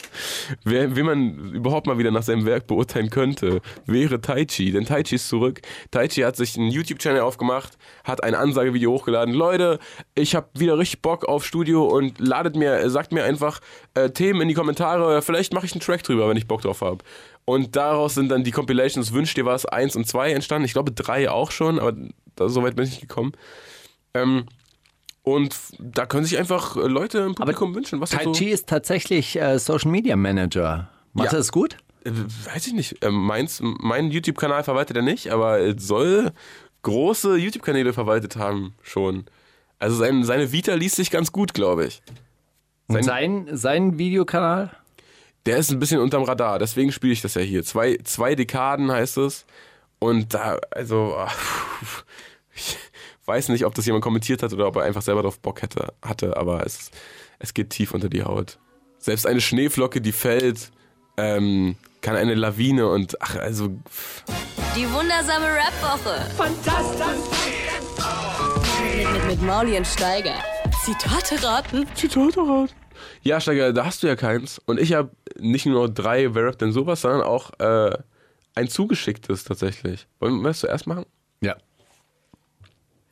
[0.63, 4.71] Wer, wen man überhaupt mal wieder nach seinem Werk beurteilen könnte, wäre Taichi.
[4.71, 5.61] Denn Taichi ist zurück.
[5.91, 9.35] Taichi hat sich einen YouTube-Channel aufgemacht, hat ein Ansagevideo hochgeladen.
[9.35, 9.77] Leute,
[10.15, 13.59] ich habe wieder richtig Bock auf Studio und ladet mir, sagt mir einfach
[13.93, 16.81] äh, Themen in die Kommentare vielleicht mache ich einen Track drüber, wenn ich Bock drauf
[16.81, 17.05] habe.
[17.45, 20.65] Und daraus sind dann die Compilations Wünsch dir was 1 und 2 entstanden.
[20.65, 21.93] Ich glaube 3 auch schon, aber
[22.35, 23.33] da, so weit bin ich nicht gekommen.
[24.15, 24.47] Ähm,
[25.27, 28.67] und da können sich einfach äh, Leute im Publikum wünschen, was Tai so Chi ist
[28.67, 30.89] tatsächlich äh, Social Media Manager.
[31.13, 31.31] Macht Ja.
[31.33, 31.77] er das gut?
[32.05, 32.11] Äh,
[32.53, 33.03] Weiß ich nicht.
[33.03, 36.31] Ähm, meins, mein YouTube-Kanal verwaltet er nicht, aber er soll
[36.83, 39.25] große YouTube-Kanäle verwaltet haben schon.
[39.79, 42.01] Also sein, seine Vita liest sich ganz gut, glaube ich.
[42.87, 44.71] Und Sein- sein, sein Videokanal?
[45.45, 47.63] Der ist ein bisschen unterm Radar, deswegen spiele ich das ja hier.
[47.63, 49.45] Zwei, zwei Dekaden heißt es.
[49.99, 51.31] Und da, also, ah,
[52.55, 52.77] ich
[53.27, 55.93] weiß nicht, ob das jemand kommentiert hat oder ob er einfach selber drauf Bock hätte,
[56.01, 56.91] hatte, aber es,
[57.39, 58.57] es geht tief unter die Haut.
[58.99, 60.71] Selbst eine Schneeflocke, die fällt,
[61.17, 63.67] ähm, kann eine Lawine und, ach, also,
[64.75, 66.29] Die wundersame Rap-Woche.
[66.35, 67.07] Fantastisch.
[68.95, 70.35] Mit, mit, mit Mauli und Steiger.
[70.83, 71.85] Zitate raten.
[71.95, 72.73] Zitate raten.
[73.23, 74.59] Ja, Steiger, da hast du ja keins.
[74.65, 77.97] Und ich habe nicht nur drei Wer Rap denn sowas, sondern auch äh,
[78.55, 80.07] ein zugeschicktes tatsächlich.
[80.19, 81.05] Wollen wir es zuerst machen?
[81.41, 81.55] Ja.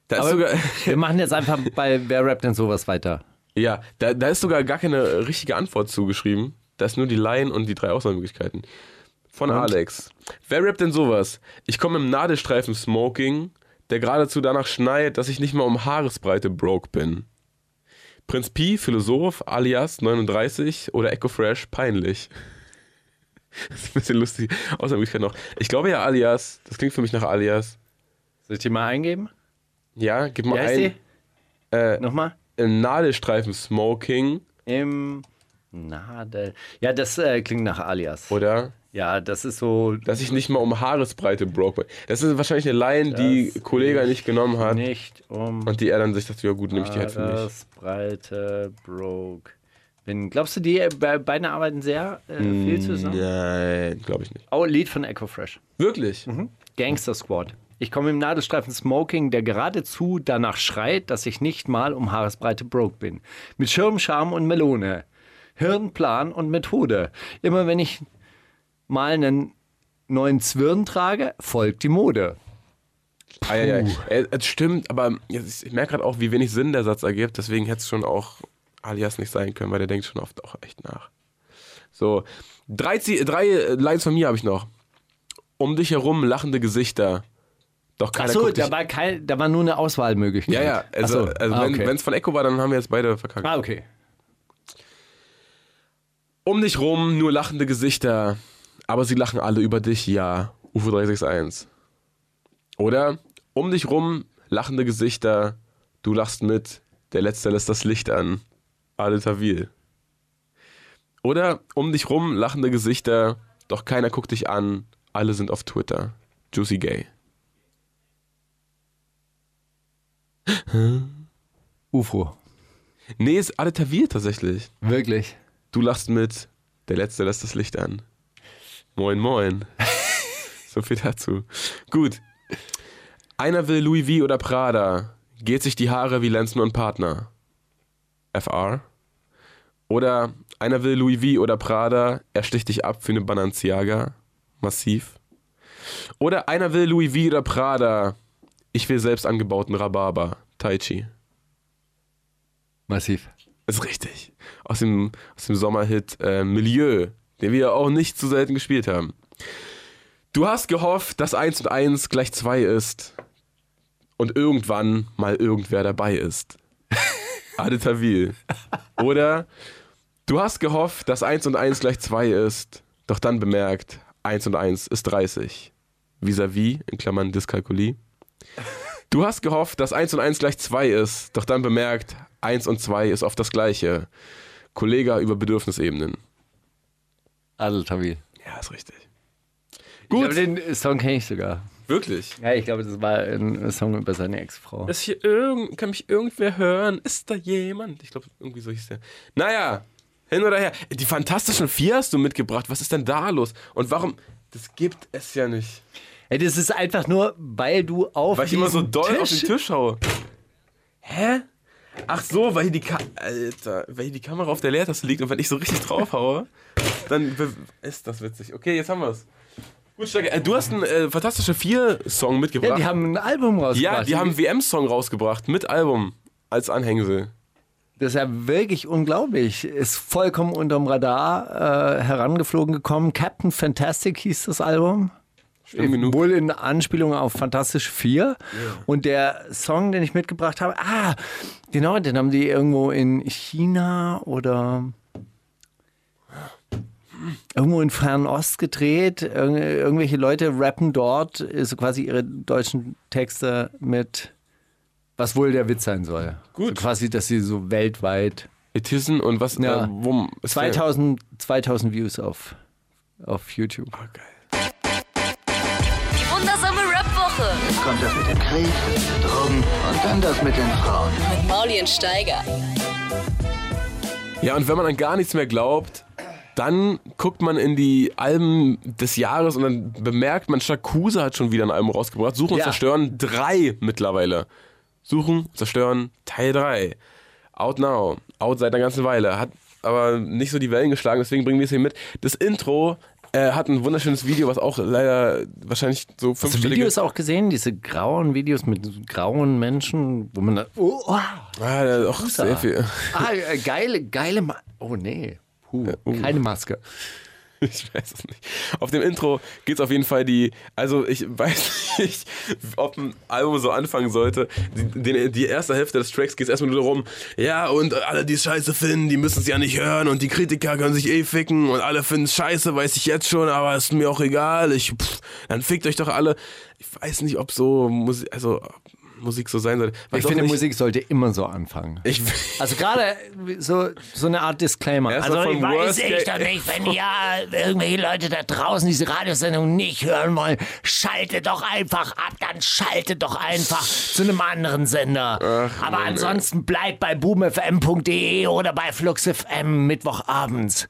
[0.08, 0.50] Da Aber sogar,
[0.86, 3.24] wir machen jetzt einfach bei Wer rappt denn sowas weiter?
[3.58, 6.56] ja, da, da ist sogar gar keine richtige Antwort zugeschrieben.
[6.78, 8.64] Da ist nur die Line und die drei Auswahlmöglichkeiten.
[9.32, 10.10] Von Alex.
[10.48, 11.40] Wer rappt denn sowas?
[11.66, 13.52] Ich komme im Nadelstreifen Smoking,
[13.90, 17.26] der geradezu danach schneit, dass ich nicht mal um Haaresbreite broke bin.
[18.28, 22.30] Prinz Pi, Philosoph, alias 39 oder Echo Fresh, peinlich.
[23.70, 24.54] Das ist ein bisschen lustig.
[24.80, 25.34] Auswahlmöglichkeit noch.
[25.58, 26.60] Ich glaube ja alias.
[26.66, 27.78] Das klingt für mich nach alias.
[28.42, 29.30] Soll ich die mal eingeben?
[29.96, 30.94] Ja, gib mal ein.
[31.72, 32.36] Äh, Nochmal?
[32.58, 35.22] im Nadelstreifen Smoking Im
[35.72, 36.54] Nadel.
[36.80, 38.32] Ja, das äh, klingt nach Alias.
[38.32, 41.92] oder Ja, das ist so dass ich nicht mal um Haaresbreite broke bin.
[42.08, 45.90] Das ist wahrscheinlich eine Line, die Das Kollega nicht genommen hat nicht um und die
[45.90, 47.52] er dann sich dachte, ja gut, nehme ich die halt für mich.
[47.76, 49.52] Breite broke.
[50.06, 53.20] Bin, glaubst du, die äh, be- beide arbeiten sehr äh, viel zusammen?
[53.20, 54.46] Nein, glaube ich nicht.
[54.52, 55.60] Oh, Lied von Echo Fresh.
[55.80, 56.28] Wirklich?
[56.78, 57.54] Gangster Squad.
[57.78, 62.64] Ich komme im Nadelstreifen Smoking, der geradezu danach schreit, dass ich nicht mal um Haaresbreite
[62.64, 63.22] broke bin.
[63.58, 65.04] Mit Schirm, Charme und Melone.
[65.56, 67.12] Hirnplan und Methode.
[67.42, 68.02] Immer wenn ich
[68.88, 69.54] mal einen
[70.08, 72.38] neuen Zwirn trage, folgt die Mode.
[73.48, 73.96] Ah, ja, ja.
[74.10, 77.38] Es stimmt, aber ich merke gerade auch, wie wenig Sinn der Satz ergibt.
[77.38, 78.42] Deswegen hätte es schon auch
[78.82, 81.10] alias nicht sein können, weil der denkt schon oft auch echt nach.
[81.92, 82.24] So,
[82.68, 83.46] drei, drei
[83.78, 84.68] Lines von mir habe ich noch.
[85.58, 87.24] Um dich herum lachende Gesichter.
[87.98, 90.54] Doch keiner Achso, guckt dich da war, kein, da war nur eine Auswahlmöglichkeit.
[90.54, 91.34] Ja, ja, also, Ach so.
[91.34, 91.92] also ah, wenn okay.
[91.92, 93.46] es von Echo war, dann haben wir jetzt beide verkackt.
[93.46, 93.84] ah, okay.
[96.44, 98.38] Um dich rum nur lachende Gesichter.
[98.88, 100.54] aber sie lachen alle über dich, ja.
[100.74, 101.68] UFO 361.
[102.78, 103.18] Oder
[103.54, 105.58] um dich rum lachende Gesichter,
[106.04, 106.82] du lachst mit,
[107.14, 108.42] der Letzte lässt das Licht an.
[108.98, 109.70] Ade Tawil.
[111.24, 113.38] Oder um dich rum lachende Gesichter,
[113.68, 116.14] doch keiner guckt dich an, alle sind auf Twitter.
[116.54, 117.08] Juicy Gay.
[121.92, 122.38] UFO.
[123.18, 124.70] Nee, ist Ade Tawil tatsächlich.
[124.82, 125.38] Wirklich.
[125.72, 126.50] Du lachst mit,
[126.88, 128.02] der Letzte lässt das Licht an.
[128.96, 129.66] Moin, moin.
[130.68, 131.44] so viel dazu.
[131.90, 132.22] Gut.
[133.38, 137.32] Einer will Louis V oder Prada, geht sich die Haare wie Lenzen und Partner.
[138.34, 138.82] FR.
[139.88, 144.16] Oder einer will Louis V oder Prada, er sticht dich ab für eine Balenciaga.
[144.62, 145.20] Massiv.
[146.18, 148.16] Oder einer will Louis V oder Prada,
[148.76, 150.36] ich will selbst angebauten Rhabarber.
[150.58, 151.08] Tai Chi.
[152.88, 153.30] Massiv.
[153.68, 154.34] Ist richtig.
[154.66, 157.08] Aus dem, aus dem Sommerhit äh, Milieu,
[157.40, 159.14] den wir auch nicht zu selten gespielt haben.
[160.34, 163.14] Du hast gehofft, dass 1 und 1 gleich 2 ist
[164.18, 166.58] und irgendwann mal irgendwer dabei ist.
[167.58, 168.36] Ade Tawil.
[169.02, 169.48] Oder
[170.26, 174.56] du hast gehofft, dass 1 und 1 gleich 2 ist, doch dann bemerkt, 1 und
[174.56, 175.72] 1 ist 30.
[176.20, 177.96] Vis-à-vis, in Klammern Dyskalkulie.
[179.10, 182.80] Du hast gehofft, dass 1 und 1 gleich 2 ist, doch dann bemerkt, 1 und
[182.80, 184.08] 2 ist oft das gleiche.
[184.74, 186.18] Kollega über Bedürfnisebenen.
[187.58, 188.18] Adel Tawil.
[188.46, 188.96] Ja, ist richtig.
[190.04, 190.32] Ich Gut.
[190.32, 191.62] glaube, den Song kenne ich sogar.
[191.88, 192.36] Wirklich?
[192.42, 194.88] Ja, ich glaube, das war ein Song über seine Ex-Frau.
[194.88, 197.00] Ist hier irgend, kann mich irgendwer hören?
[197.04, 198.02] Ist da jemand?
[198.04, 199.00] Ich glaube, irgendwie so hieß der.
[199.36, 199.86] Naja,
[200.28, 200.72] hin oder her.
[200.92, 202.70] Die Fantastischen Vier hast du mitgebracht.
[202.70, 203.54] Was ist denn da los?
[203.74, 204.16] Und warum?
[204.52, 205.82] Das gibt es ja nicht.
[206.36, 209.40] Ey, das ist einfach nur, weil du auf Weil ich immer so doll auf Tisch-
[209.40, 209.98] den Tisch haue.
[211.00, 211.40] Hä?
[212.08, 215.22] Ach so, weil hier die Ka Alter, weil hier die Kamera auf der Leertaste liegt
[215.22, 216.46] und wenn ich so richtig drauf haue,
[217.08, 217.38] dann
[217.82, 218.54] ist das witzig.
[218.54, 219.26] Okay, jetzt haben wir's.
[219.96, 222.72] Gut, Steiger, äh, du hast einen äh, Fantastische Vier-Song mitgebracht.
[222.72, 224.00] Ja, die haben ein Album rausgebracht.
[224.00, 226.12] Ja, die haben einen WM-Song rausgebracht mit Album
[226.50, 227.30] als Anhängsel.
[227.98, 229.64] Das ist ja wirklich unglaublich.
[229.64, 233.14] Ist vollkommen unterm Radar äh, herangeflogen gekommen.
[233.14, 235.12] Captain Fantastic hieß das Album.
[235.76, 236.14] Schlimm genug.
[236.14, 238.36] Wohl in Anspielung auf Fantastisch 4.
[238.86, 241.16] Und der Song, den ich mitgebracht habe, ah,
[241.72, 244.84] genau, den haben die irgendwo in China oder
[247.56, 249.22] irgendwo in Fernost gedreht.
[249.22, 254.34] Irg irgendwelche Leute rappen dort so quasi ihre deutschen Texte mit,
[255.18, 256.36] was wohl der Witz sein soll.
[256.54, 256.78] Gut.
[256.78, 259.58] So quasi, dass sie so weltweit Etissen und was?
[259.58, 259.86] Ja.
[259.86, 262.56] Äh, wo, ist der- 2000, 2000 Views auf,
[263.26, 263.88] auf YouTube.
[263.94, 264.26] Ah, geil.
[267.38, 268.68] Rap-Woche Jetzt kommt das mit dem Krieg,
[269.24, 271.12] Drogen und dann das mit den Frauen.
[271.30, 272.44] mit Mauli und Steiger.
[274.42, 276.06] Ja, und wenn man an gar nichts mehr glaubt,
[276.56, 281.52] dann guckt man in die Alben des Jahres und dann bemerkt man, Shakusa hat schon
[281.52, 282.36] wieder ein Album rausgebracht.
[282.36, 282.66] Suchen und Ja.
[282.66, 284.48] zerstören drei mittlerweile.
[285.04, 286.96] Suchen, zerstören, Teil 3.
[287.54, 288.18] Out now.
[288.40, 289.38] Out seit einer ganzen Weile.
[289.40, 289.50] Hat
[289.82, 291.94] aber nicht so die Wellen geschlagen, deswegen bringen wir es hier mit.
[292.22, 292.98] Das Intro
[293.36, 296.70] äh, hat ein wunderschönes Video, was auch leider wahrscheinlich so Hast du.
[296.70, 297.50] Videos auch gesehen?
[297.50, 302.58] Diese grauen Videos mit grauen Menschen, wo man da, oh, oh, Ah, da auch sehr
[302.58, 302.86] viel.
[303.14, 305.38] ah, äh, geile, geile, Ma oh nee,
[305.72, 305.86] Puh,
[306.22, 306.80] keine Maske.
[307.76, 308.40] Ich weiß es nicht.
[308.80, 310.52] Auf dem Intro geht es auf jeden Fall die.
[310.76, 312.28] Also, ich weiß nicht,
[312.78, 314.48] ob ein Album so anfangen sollte.
[314.76, 317.04] Die, die, die erste Hälfte des Tracks geht es erstmal nur darum,
[317.38, 320.28] ja, und alle, die es scheiße finden, die müssen es ja nicht hören und die
[320.28, 323.76] Kritiker können sich eh ficken und alle finden es scheiße, weiß ich jetzt schon, aber
[323.76, 324.72] ist mir auch egal.
[324.72, 326.36] Ich, pff, dann fickt euch doch alle.
[326.78, 328.62] Ich weiß nicht, ob so Musik, also,
[329.26, 329.98] Musik so sein sollte.
[330.12, 330.52] Weiß Ich finde, nicht.
[330.52, 332.00] Musik sollte immer so anfangen.
[332.04, 332.22] Ich,
[332.60, 333.16] Also gerade
[333.60, 335.12] so, so eine Art Disclaimer.
[335.14, 339.76] Erst Also ich weiß ich doch nicht, wenn ja irgendwelche Leute da draußen diese Radiosendung
[339.76, 345.42] nicht hören wollen, schaltet doch einfach ab, dann schaltet doch einfach zu einem anderen Sender.
[345.82, 350.88] Aber ansonsten bleibt bei boomfm.de oder bei fluxfm Mittwochabends.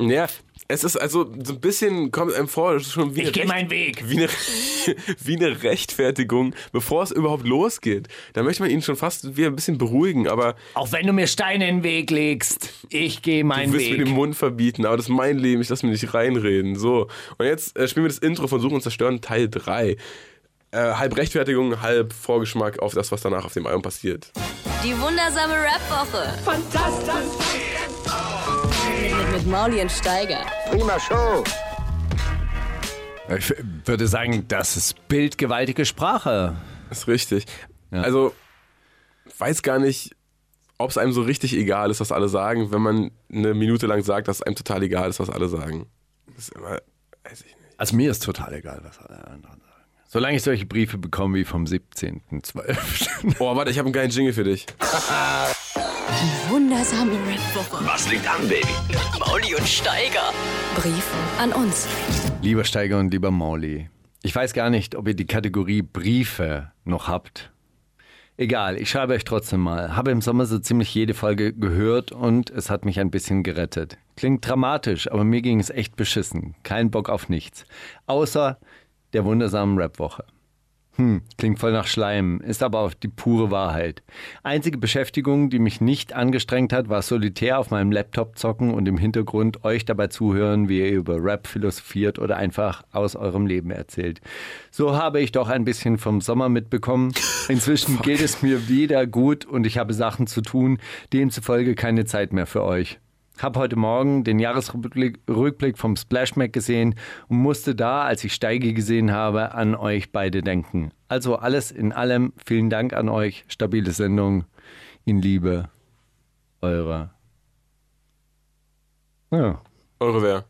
[0.00, 0.26] ja,
[0.70, 3.36] es ist also so ein bisschen, kommt einem vor, es ist schon wie Ich eine
[3.36, 4.02] Recht- meinen Weg.
[4.08, 4.28] wie eine,
[5.24, 8.08] wie eine Rechtfertigung, bevor es überhaupt losgeht.
[8.34, 11.26] Da möchte man ihn schon fast wieder ein bisschen beruhigen, aber Auch wenn du mir
[11.26, 14.14] Steine in den Weg legst, ich gehe du meinen willst mir den Weg.
[14.14, 16.76] Mund verbieten, aber das ist mein Leben, ich lass mir nicht reinreden.
[16.76, 17.08] So,
[17.38, 19.96] und jetzt äh, spielen wir das Intro von Suchen und Zerstören Teil 3.
[20.70, 24.30] Äh, halb Rechtfertigung, halb Vorgeschmack auf das, was danach auf dem Album passiert.
[24.84, 26.34] Die wundersame Rap-Woche.
[26.44, 27.77] Fantastisch.
[29.38, 30.40] Mit, Mauli und Steiger.
[30.68, 31.44] Prima Show.
[33.36, 36.56] Ich würde sagen, das ist bildgewaltige Sprache.
[36.90, 37.46] Ist richtig.
[37.92, 38.34] Also,
[39.38, 40.16] weiß gar nicht,
[40.76, 44.02] ob es einem so richtig egal ist, was alle sagen, wenn man eine Minute lang
[44.02, 45.86] sagt, dass es einem total egal ist, was alle sagen.
[46.34, 46.80] Das ist immer,
[47.22, 47.74] weiß ich nicht.
[47.76, 49.84] Also mir ist total egal, was alle anderen sagen.
[50.08, 53.36] Solange ich solche Briefe bekomme wie vom 17.12.
[53.38, 54.66] Oh, warte, ich habe einen geilen Jingle für dich.
[56.48, 57.84] Wundersame Rap-Woche.
[57.84, 58.66] Was liegt an, Baby?
[59.18, 60.32] Mauli und Steiger.
[60.74, 61.04] Brief
[61.38, 61.86] an uns.
[62.40, 63.90] Lieber Steiger und lieber Mauli,
[64.22, 67.52] ich weiß gar nicht, ob ihr die Kategorie Briefe noch habt.
[68.38, 69.96] Egal, ich schreibe euch trotzdem mal.
[69.96, 73.98] Habe im Sommer so ziemlich jede Folge gehört und es hat mich ein bisschen gerettet.
[74.16, 76.54] Klingt dramatisch, aber mir ging es echt beschissen.
[76.62, 77.66] Kein Bock auf nichts.
[78.06, 78.58] Außer
[79.12, 80.24] der wundersamen Rap-Woche.
[80.98, 84.02] Hm, klingt voll nach Schleim, ist aber auch die pure Wahrheit.
[84.42, 88.98] Einzige Beschäftigung, die mich nicht angestrengt hat, war solitär auf meinem Laptop zocken und im
[88.98, 94.20] Hintergrund euch dabei zuhören, wie ihr über Rap philosophiert oder einfach aus eurem Leben erzählt.
[94.72, 97.12] So habe ich doch ein bisschen vom Sommer mitbekommen.
[97.48, 100.78] Inzwischen geht es mir wieder gut und ich habe Sachen zu tun,
[101.12, 102.98] demzufolge keine Zeit mehr für euch.
[103.40, 106.94] Habe heute Morgen den Jahresrückblick Rückblick vom Splash Mac gesehen
[107.28, 110.90] und musste da, als ich Steige gesehen habe, an euch beide denken.
[111.08, 113.44] Also alles in allem, vielen Dank an euch.
[113.48, 114.44] Stabile Sendung.
[115.04, 115.68] In Liebe.
[116.60, 117.10] Eure.
[119.30, 119.62] Ja,
[120.00, 120.44] Eure wer?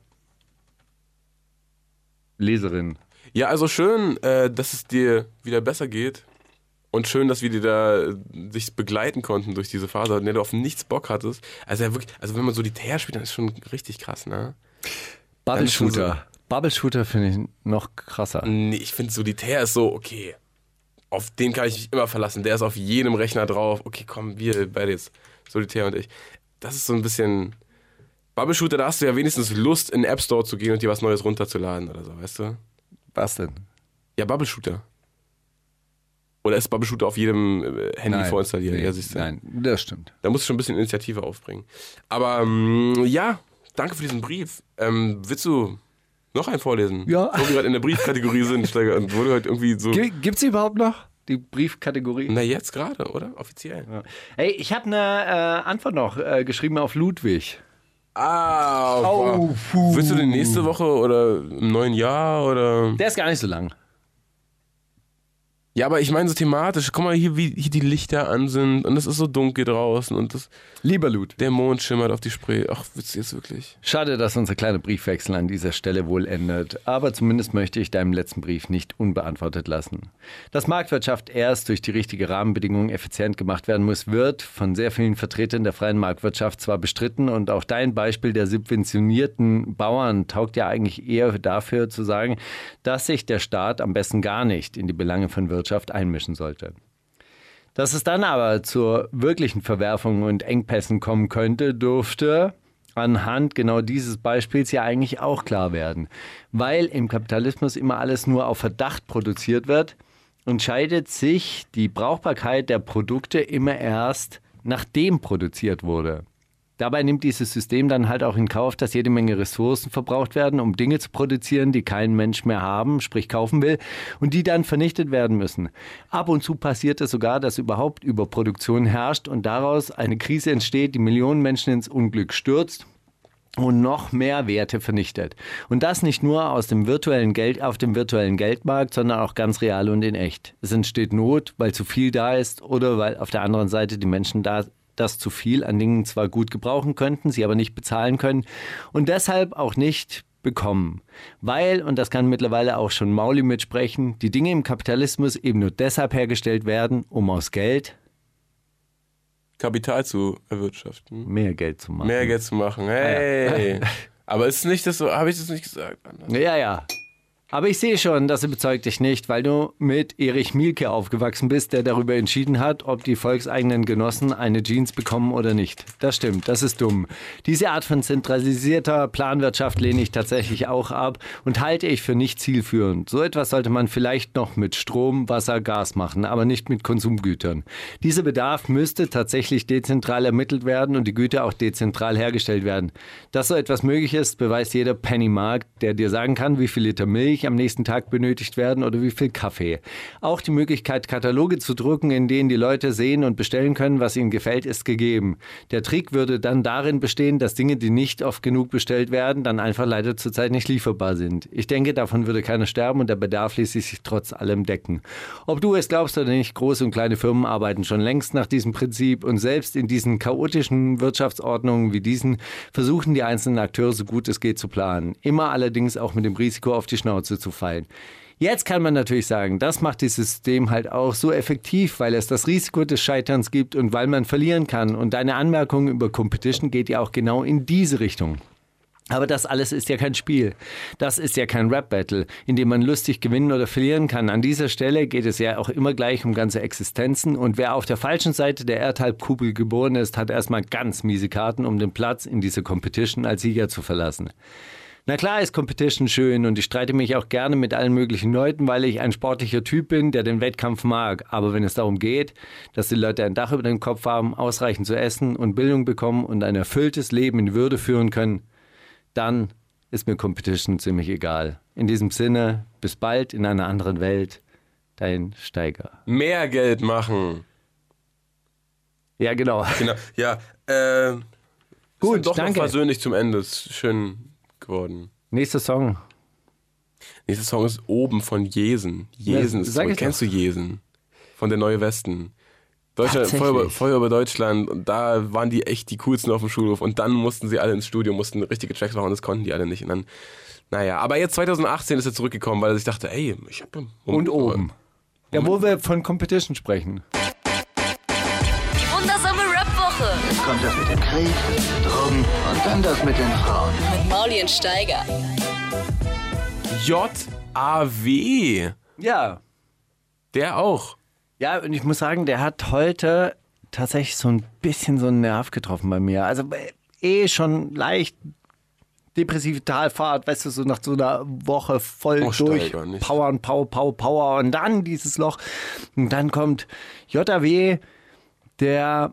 [2.37, 2.99] Leserin.
[3.33, 6.25] Ja, also schön, äh, dass es dir wieder besser geht.
[6.91, 8.17] Und schön, dass wir dir da äh,
[8.51, 11.45] sich begleiten konnten durch diese Phase, in der du auf nichts Bock hattest.
[11.67, 14.55] Also ja wirklich, also wenn man Solitär spielt, dann ist schon richtig krass, ne?
[15.45, 16.27] Bubble Shooter.
[16.49, 18.43] Bubble Shooter finde ich noch krasser.
[18.47, 20.35] Nee, ich finde Solitär ist so, okay,
[21.11, 22.43] auf den kann ich mich immer verlassen.
[22.43, 23.83] Der ist auf jedem Rechner drauf.
[23.85, 25.13] Okay, komm, wir beide jetzt,
[25.49, 26.09] Solitär und ich.
[26.61, 27.55] Das ist so ein bisschen.
[28.35, 30.83] Bubble Shooter, da hast du ja wenigstens Lust, in den App Store zu gehen und
[30.83, 32.57] dir was Neues runterzuladen oder so, weißt du?
[33.15, 33.51] Was denn?
[34.17, 34.83] Ja, Bubble Shooter.
[36.49, 38.31] Oder ist Bubble auf jedem äh, Handy Nein.
[38.31, 38.75] vorinstalliert?
[38.75, 39.19] Nee, ja, siehst du.
[39.19, 40.13] Nein, das stimmt.
[40.23, 41.65] Da musst du schon ein bisschen Initiative aufbringen.
[42.09, 43.39] Aber ähm, ja,
[43.77, 44.63] danke für diesen Brief.
[44.79, 45.79] Ähm, willst du
[46.33, 47.05] noch einen vorlesen?
[47.07, 47.31] Ja.
[47.35, 49.91] Wo wir gerade in der Briefkategorie sind, Steiger, und du halt irgendwie so.
[49.91, 50.95] Gibt es überhaupt noch
[51.29, 52.29] die Briefkategorie?
[52.31, 53.33] Na, jetzt gerade, oder?
[53.37, 53.85] Offiziell.
[54.37, 57.61] Hey, ich habe eine äh, Antwort noch äh, geschrieben auf Ludwig.
[58.15, 59.55] Ah, Oh.
[59.95, 62.93] Willst du den nächste Woche oder im neuen Jahr oder?
[62.97, 63.73] Der ist gar nicht so lang.
[65.79, 66.91] Ja, aber ich meine so thematisch.
[66.91, 70.17] Guck mal hier, wie hier die Lichter an sind und es ist so dunkel draußen
[70.17, 70.51] und das,
[70.83, 71.39] Lieber Ludwig.
[71.39, 72.65] der Mond schimmert auf die Spree.
[72.69, 73.79] Ach, willst du jetzt wirklich?
[73.81, 76.85] Schade, dass unser kleiner Briefwechsel an dieser Stelle wohl endet.
[76.89, 80.11] Aber zumindest möchte ich deinem letzten Brief nicht unbeantwortet lassen.
[80.51, 85.15] Dass Marktwirtschaft erst durch die richtige Rahmenbedingungen effizient gemacht werden muss, wird von sehr vielen
[85.15, 90.67] Vertretern der freien Marktwirtschaft zwar bestritten und auch dein Beispiel der subventionierten Bauern taugt ja
[90.67, 92.37] eigentlich eher dafür zu sagen,
[92.83, 96.73] dass sich der Staat am besten gar nicht in die Belange von Wirtschaft einmischen sollte.
[97.75, 102.55] Dass es dann aber zur wirklichen Verwerfung und Engpässen kommen könnte, dürfte
[102.95, 106.09] anhand genau dieses Beispiels ja eigentlich auch klar werden.
[106.53, 109.97] Weil im Kapitalismus immer alles nur auf Verdacht produziert wird,
[110.45, 116.25] entscheidet sich die Brauchbarkeit der Produkte immer erst, nachdem produziert wurde.
[116.79, 120.61] Dabei nimmt dieses System dann halt auch in Kauf, dass jede Menge Ressourcen verbraucht werden,
[120.61, 123.79] um Dinge zu produzieren, die kein Mensch mehr haben, sprich kaufen will,
[124.21, 125.71] und die dann vernichtet werden müssen.
[126.09, 130.95] Ab und zu passiert es sogar, dass überhaupt Überproduktion herrscht und daraus eine Krise entsteht,
[130.95, 132.87] die Millionen Menschen ins Unglück stürzt
[133.57, 135.35] und noch mehr Werte vernichtet.
[135.69, 139.61] Und das nicht nur aus dem virtuellen Geld auf dem virtuellen Geldmarkt, sondern auch ganz
[139.61, 140.55] real und in echt.
[140.61, 144.07] Es entsteht Not, weil zu viel da ist oder weil auf der anderen Seite die
[144.07, 144.65] Menschen da
[145.01, 148.45] das zu viel an Dingen zwar gut gebrauchen könnten, sie aber nicht bezahlen können
[148.93, 151.03] und deshalb auch nicht bekommen.
[151.41, 155.71] Weil, und das kann mittlerweile auch schon Mauli mitsprechen, die Dinge im Kapitalismus eben nur
[155.71, 157.97] deshalb hergestellt werden, um aus Geld
[159.59, 161.27] Kapital zu erwirtschaften.
[161.27, 162.07] mehr Geld zu machen.
[162.07, 162.87] Mehr Geld zu machen.
[162.87, 163.81] Hey.
[164.27, 165.99] Aber ist nicht das so, habe ich das nicht gesagt?
[166.07, 166.33] Anders?
[166.33, 166.87] Ja, ja.
[167.51, 171.73] Aber ich sehe schon, das überzeugt dich nicht, weil du mit Erich Mielke aufgewachsen bist,
[171.73, 175.87] der darüber entschieden hat, ob die volkseigenen Genossen eine Jeans bekommen oder nicht.
[175.99, 177.07] Das stimmt, das ist dumm.
[177.47, 182.39] Diese Art von zentralisierter Planwirtschaft lehne ich tatsächlich auch ab und halte ich für nicht
[182.39, 183.09] zielführend.
[183.09, 187.65] So etwas sollte man vielleicht noch mit Strom, Wasser, Gas machen, aber nicht mit Konsumgütern.
[188.03, 192.93] Dieser Bedarf müsste tatsächlich dezentral ermittelt werden und die Güter auch dezentral hergestellt werden.
[193.33, 197.07] Dass so etwas möglich ist, beweist jeder Pennymarkt, der dir sagen kann, wie viel Liter
[197.07, 199.79] Milch Milch am nächsten Tag benötigt werden oder wie viel Kaffee.
[200.21, 204.17] Auch die Möglichkeit, Kataloge zu drucken, in denen die Leute sehen und bestellen können, was
[204.17, 205.39] ihnen gefällt, ist gegeben.
[205.71, 209.61] Der Trick würde dann darin bestehen, dass Dinge, die nicht oft genug bestellt werden, dann
[209.61, 211.49] einfach leider zurzeit nicht lieferbar sind.
[211.53, 215.03] Ich denke, davon würde keiner sterben und der Bedarf ließ sich trotz allem decken.
[215.47, 218.73] Ob du es glaubst oder nicht, große und kleine Firmen arbeiten schon längst nach diesem
[218.73, 222.39] Prinzip und selbst in diesen chaotischen Wirtschaftsordnungen wie diesen
[222.73, 225.15] versuchen die einzelnen Akteure so gut es geht zu planen.
[225.23, 227.87] Immer allerdings auch mit dem Risiko auf die Schnauze zu fallen.
[228.41, 232.29] Jetzt kann man natürlich sagen, das macht dieses System halt auch so effektiv, weil es
[232.29, 234.95] das Risiko des Scheiterns gibt und weil man verlieren kann.
[234.95, 238.39] Und deine Anmerkung über Competition geht ja auch genau in diese Richtung.
[239.09, 240.55] Aber das alles ist ja kein Spiel.
[240.99, 244.29] Das ist ja kein Rap-Battle, in dem man lustig gewinnen oder verlieren kann.
[244.29, 247.35] An dieser Stelle geht es ja auch immer gleich um ganze Existenzen.
[247.35, 251.65] Und wer auf der falschen Seite der Erdhalbkugel geboren ist, hat erstmal ganz miese Karten,
[251.65, 254.31] um den Platz in dieser Competition als Sieger zu verlassen.
[255.09, 258.69] Na klar ist Competition schön und ich streite mich auch gerne mit allen möglichen Leuten,
[258.69, 261.25] weil ich ein sportlicher Typ bin, der den Wettkampf mag.
[261.31, 262.35] Aber wenn es darum geht,
[262.75, 266.27] dass die Leute ein Dach über den Kopf haben, ausreichend zu essen und Bildung bekommen
[266.27, 268.43] und ein erfülltes Leben in Würde führen können,
[269.15, 269.49] dann
[269.91, 271.59] ist mir Competition ziemlich egal.
[271.75, 274.43] In diesem Sinne, bis bald in einer anderen Welt.
[274.97, 276.03] Dein Steiger.
[276.05, 277.47] Mehr Geld machen.
[279.17, 279.65] Ja, genau.
[279.79, 279.95] Genau.
[280.17, 280.37] Ja,
[280.67, 281.17] äh,
[281.99, 282.53] Gut, doch danke.
[282.53, 283.43] noch versöhnlich zum Ende.
[283.43, 284.29] Schön
[284.69, 285.11] geworden.
[285.31, 285.97] Nächster Song.
[287.27, 289.09] Nächster Song ist oben von Jesen.
[289.17, 290.81] Jesen Ja, ist ich Kennst du Jesen?
[291.37, 292.33] Von der Neue Westen.
[292.95, 293.29] Deutschland.
[293.29, 294.69] Feuer über, Feuer über Deutschland.
[294.69, 296.81] Und da waren die echt die coolsten auf dem Schulhof.
[296.81, 299.11] Und dann mussten sie alle ins Studio, mussten richtige Tracks machen.
[299.11, 299.83] Das konnten die alle nicht.
[299.83, 300.07] Und dann,
[300.71, 304.29] naja, aber jetzt 2018 ist er zurückgekommen, weil er sich dachte, ey, ich hab Und
[304.29, 304.73] oben.
[305.33, 307.03] Ja, wo wir von Competition sprechen.
[310.49, 311.29] Kommt das mit dem Krieg,
[311.85, 313.71] Drogen und dann das mit den Frauen.
[313.93, 315.05] mit Mauli und Steiger.
[316.87, 318.71] J.A.W.
[318.97, 319.41] Ja.
[320.33, 320.97] Der auch.
[321.39, 323.37] Ja, und ich muss sagen, der hat heute
[323.73, 326.25] tatsächlich so ein bisschen so einen Nerv getroffen bei mir.
[326.25, 326.73] Also äh,
[327.07, 328.17] eh schon leicht
[329.19, 333.07] depressive Talfahrt, weißt du, so nach so einer Woche voll Oh, durch nicht.
[333.07, 335.37] Power und Power, Power, Power und dann dieses Loch.
[335.95, 336.67] Und dann kommt
[337.09, 337.77] JW,
[338.61, 339.13] der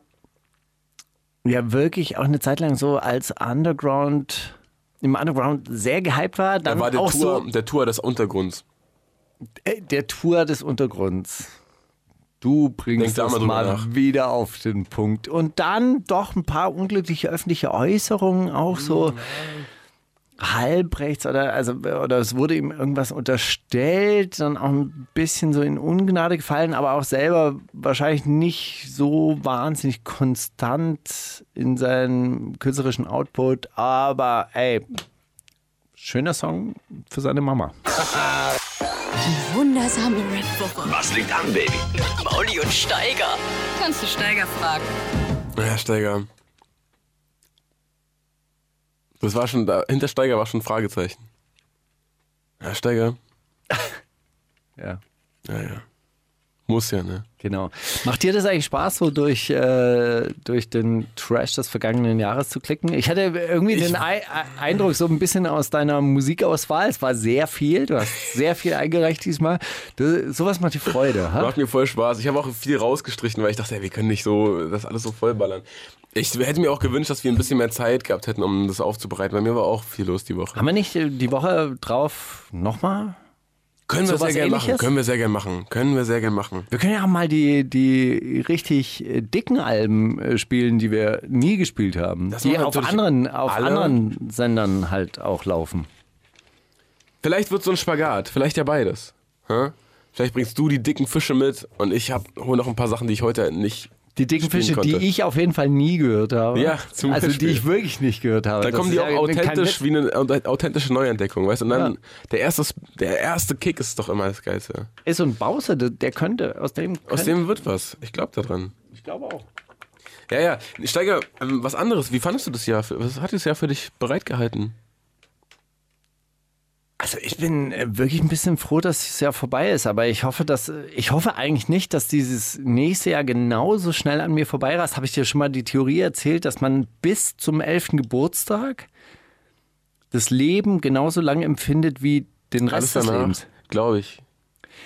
[1.45, 4.57] ja wirklich auch eine Zeit lang so als Underground,
[5.01, 6.59] im Underground sehr gehypt war.
[6.59, 8.65] Dann Er war der auch Tour, so der Tour des Untergrunds.
[9.63, 11.47] äh, der Tour des Untergrunds.
[12.41, 13.87] Du bringst Denk da das mal nach.
[13.95, 15.27] wieder auf den Punkt.
[15.27, 19.13] Und dann doch ein paar unglückliche öffentliche Äußerungen, auch so
[20.39, 25.77] halbrechts oder also oder es wurde ihm irgendwas unterstellt, dann auch ein bisschen so in
[25.77, 33.69] Ungnade gefallen, aber auch selber wahrscheinlich nicht so wahnsinnig konstant in seinem künstlerischen Output.
[33.75, 34.85] Aber ey,
[35.93, 36.75] schöner Song
[37.09, 37.71] für seine Mama.
[39.15, 41.71] Die wundersame Rap-Woche Was liegt an, Baby?
[42.23, 43.37] Mauli und Steiger.
[43.81, 44.83] Kannst du Steiger fragen?
[45.57, 46.23] Ja, Steiger.
[49.19, 51.23] Das war schon, da, hinter Steiger war schon ein Fragezeichen.
[52.61, 53.17] Ja, Steiger.
[54.77, 54.99] Ja.
[55.47, 55.81] Ja, ja.
[56.67, 57.23] Muss ja, ne?
[57.45, 57.69] Genau.
[58.05, 62.59] Macht dir das eigentlich Spaß, so durch, äh, durch den Trash des vergangenen Jahres zu
[62.59, 62.91] klicken?
[62.91, 67.13] Ich hatte irgendwie den Ei- Ei- Eindruck, so ein bisschen aus deiner Musikauswahl, es war
[67.13, 69.59] sehr viel, du hast sehr viel eingereicht diesmal.
[69.95, 71.43] Du, sowas macht dir Freude, ha?
[71.43, 72.17] Macht mir voll Spaß.
[72.17, 75.03] Ich habe auch viel rausgestrichen, weil ich dachte, ey, wir können nicht so das alles
[75.03, 75.61] so vollballern.
[76.15, 78.81] Ich hätte mir auch gewünscht, dass wir ein bisschen mehr Zeit gehabt hätten, um das
[78.81, 79.35] aufzubereiten.
[79.37, 80.55] Bei mir war auch viel los die Woche.
[80.55, 83.13] Haben wir nicht äh, die Woche drauf nochmal?
[83.87, 84.77] Können wir sehr gerne machen.
[84.77, 85.65] Können wir sehr gerne machen.
[85.69, 86.65] Können wir sehr gerne machen.
[86.69, 91.21] Wir können ja auch mal die, die richtig äh, dicken Alben äh, spielen, die wir
[91.27, 92.31] nie gespielt haben.
[92.31, 93.67] Das die auf anderen, auf alle.
[93.67, 95.85] anderen Sendern halt auch laufen.
[97.21, 98.27] Vielleicht wird so ein Spagat.
[98.27, 99.13] Vielleicht ja beides.
[99.47, 99.69] Hä?
[100.11, 103.07] Vielleicht bringst du die dicken Fische mit und ich hab, hol noch ein paar Sachen,
[103.07, 103.89] die ich heute nicht.
[104.17, 105.05] Die dicken Fische, die konnte.
[105.05, 106.59] ich auf jeden Fall nie gehört habe.
[106.61, 107.49] Ja, zum Also die Beispiel.
[107.49, 108.63] ich wirklich nicht gehört habe.
[108.63, 111.65] Dann Das kommen die auch ja authentisch wie eine aut- authentische Neuentdeckung, weißt du?
[111.65, 111.99] Und dann Ja.
[112.31, 112.63] der, erste,
[112.99, 114.87] der erste Kick ist doch immer das Geilste.
[115.03, 117.97] Ist so ein Bowser, der, der könnte, aus dem Aus könnte- dem wird was.
[118.01, 118.71] Ich glaube daran.
[118.93, 119.43] Ich glaube auch.
[120.31, 120.59] Ja, ja.
[120.85, 122.11] Steiger, ähm, was anderes.
[122.13, 122.83] Wie fandest du das Jahr?
[122.89, 124.73] Was hat das Jahr für dich bereitgehalten?
[126.97, 130.23] Also ich bin äh, wirklich ein bisschen froh, dass es ja vorbei ist, aber ich
[130.23, 134.95] hoffe, dass ich hoffe eigentlich nicht, dass dieses nächste Jahr genauso schnell an mir vorbeirast.
[134.95, 137.89] Habe ich dir schon mal die Theorie erzählt, dass man bis zum 11.
[137.93, 138.87] Geburtstag
[140.11, 143.47] das Leben genauso lange empfindet wie den Rest des Lebens?
[143.67, 144.21] glaube ich.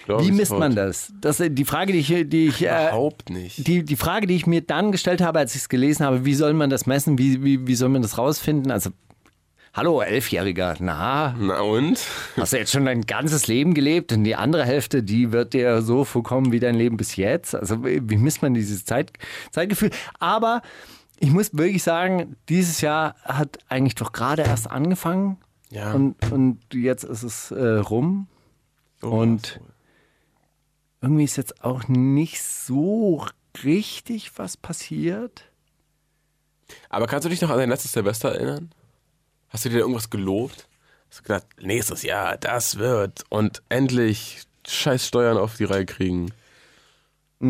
[0.06, 1.14] Glaub Wie misst man das?
[1.20, 3.68] Das ist die Frage, die ich, die ich äh, Überhaupt nicht.
[3.68, 6.36] die, die Frage, die ich mir dann gestellt habe, als ich es gelesen habe, wie
[6.36, 7.18] soll man das messen?
[7.18, 8.72] Wie, wie, wie soll man das rausfinden?
[8.72, 8.92] Also
[9.80, 12.06] Hallo, Elfjähriger, na, Na und?
[12.36, 15.82] hast du jetzt schon dein ganzes Leben gelebt und die andere Hälfte, die wird dir
[15.82, 17.56] so vorkommen wie dein Leben bis jetzt?
[17.56, 19.14] Also wie misst man dieses Zeit,
[19.52, 19.92] Zeitgefühl?
[20.20, 20.64] Aber
[21.18, 25.38] ich muss wirklich sagen, dieses Jahr hat eigentlich doch gerade erst angefangen
[25.70, 25.94] Ja.
[25.94, 28.28] und, und jetzt ist es äh, rum.
[29.00, 29.62] Und
[31.02, 33.26] irgendwie ist jetzt auch nicht so
[33.64, 35.46] richtig was passiert.
[36.90, 38.72] Aber kannst du dich noch an dein letztes Silvester erinnern?
[39.50, 40.68] Hast du dir irgendwas gelobt?
[41.10, 46.32] Hast du gedacht, nächstes Jahr, das wird und endlich scheiß Steuern auf die Reihe kriegen?
[47.40, 47.50] Mm,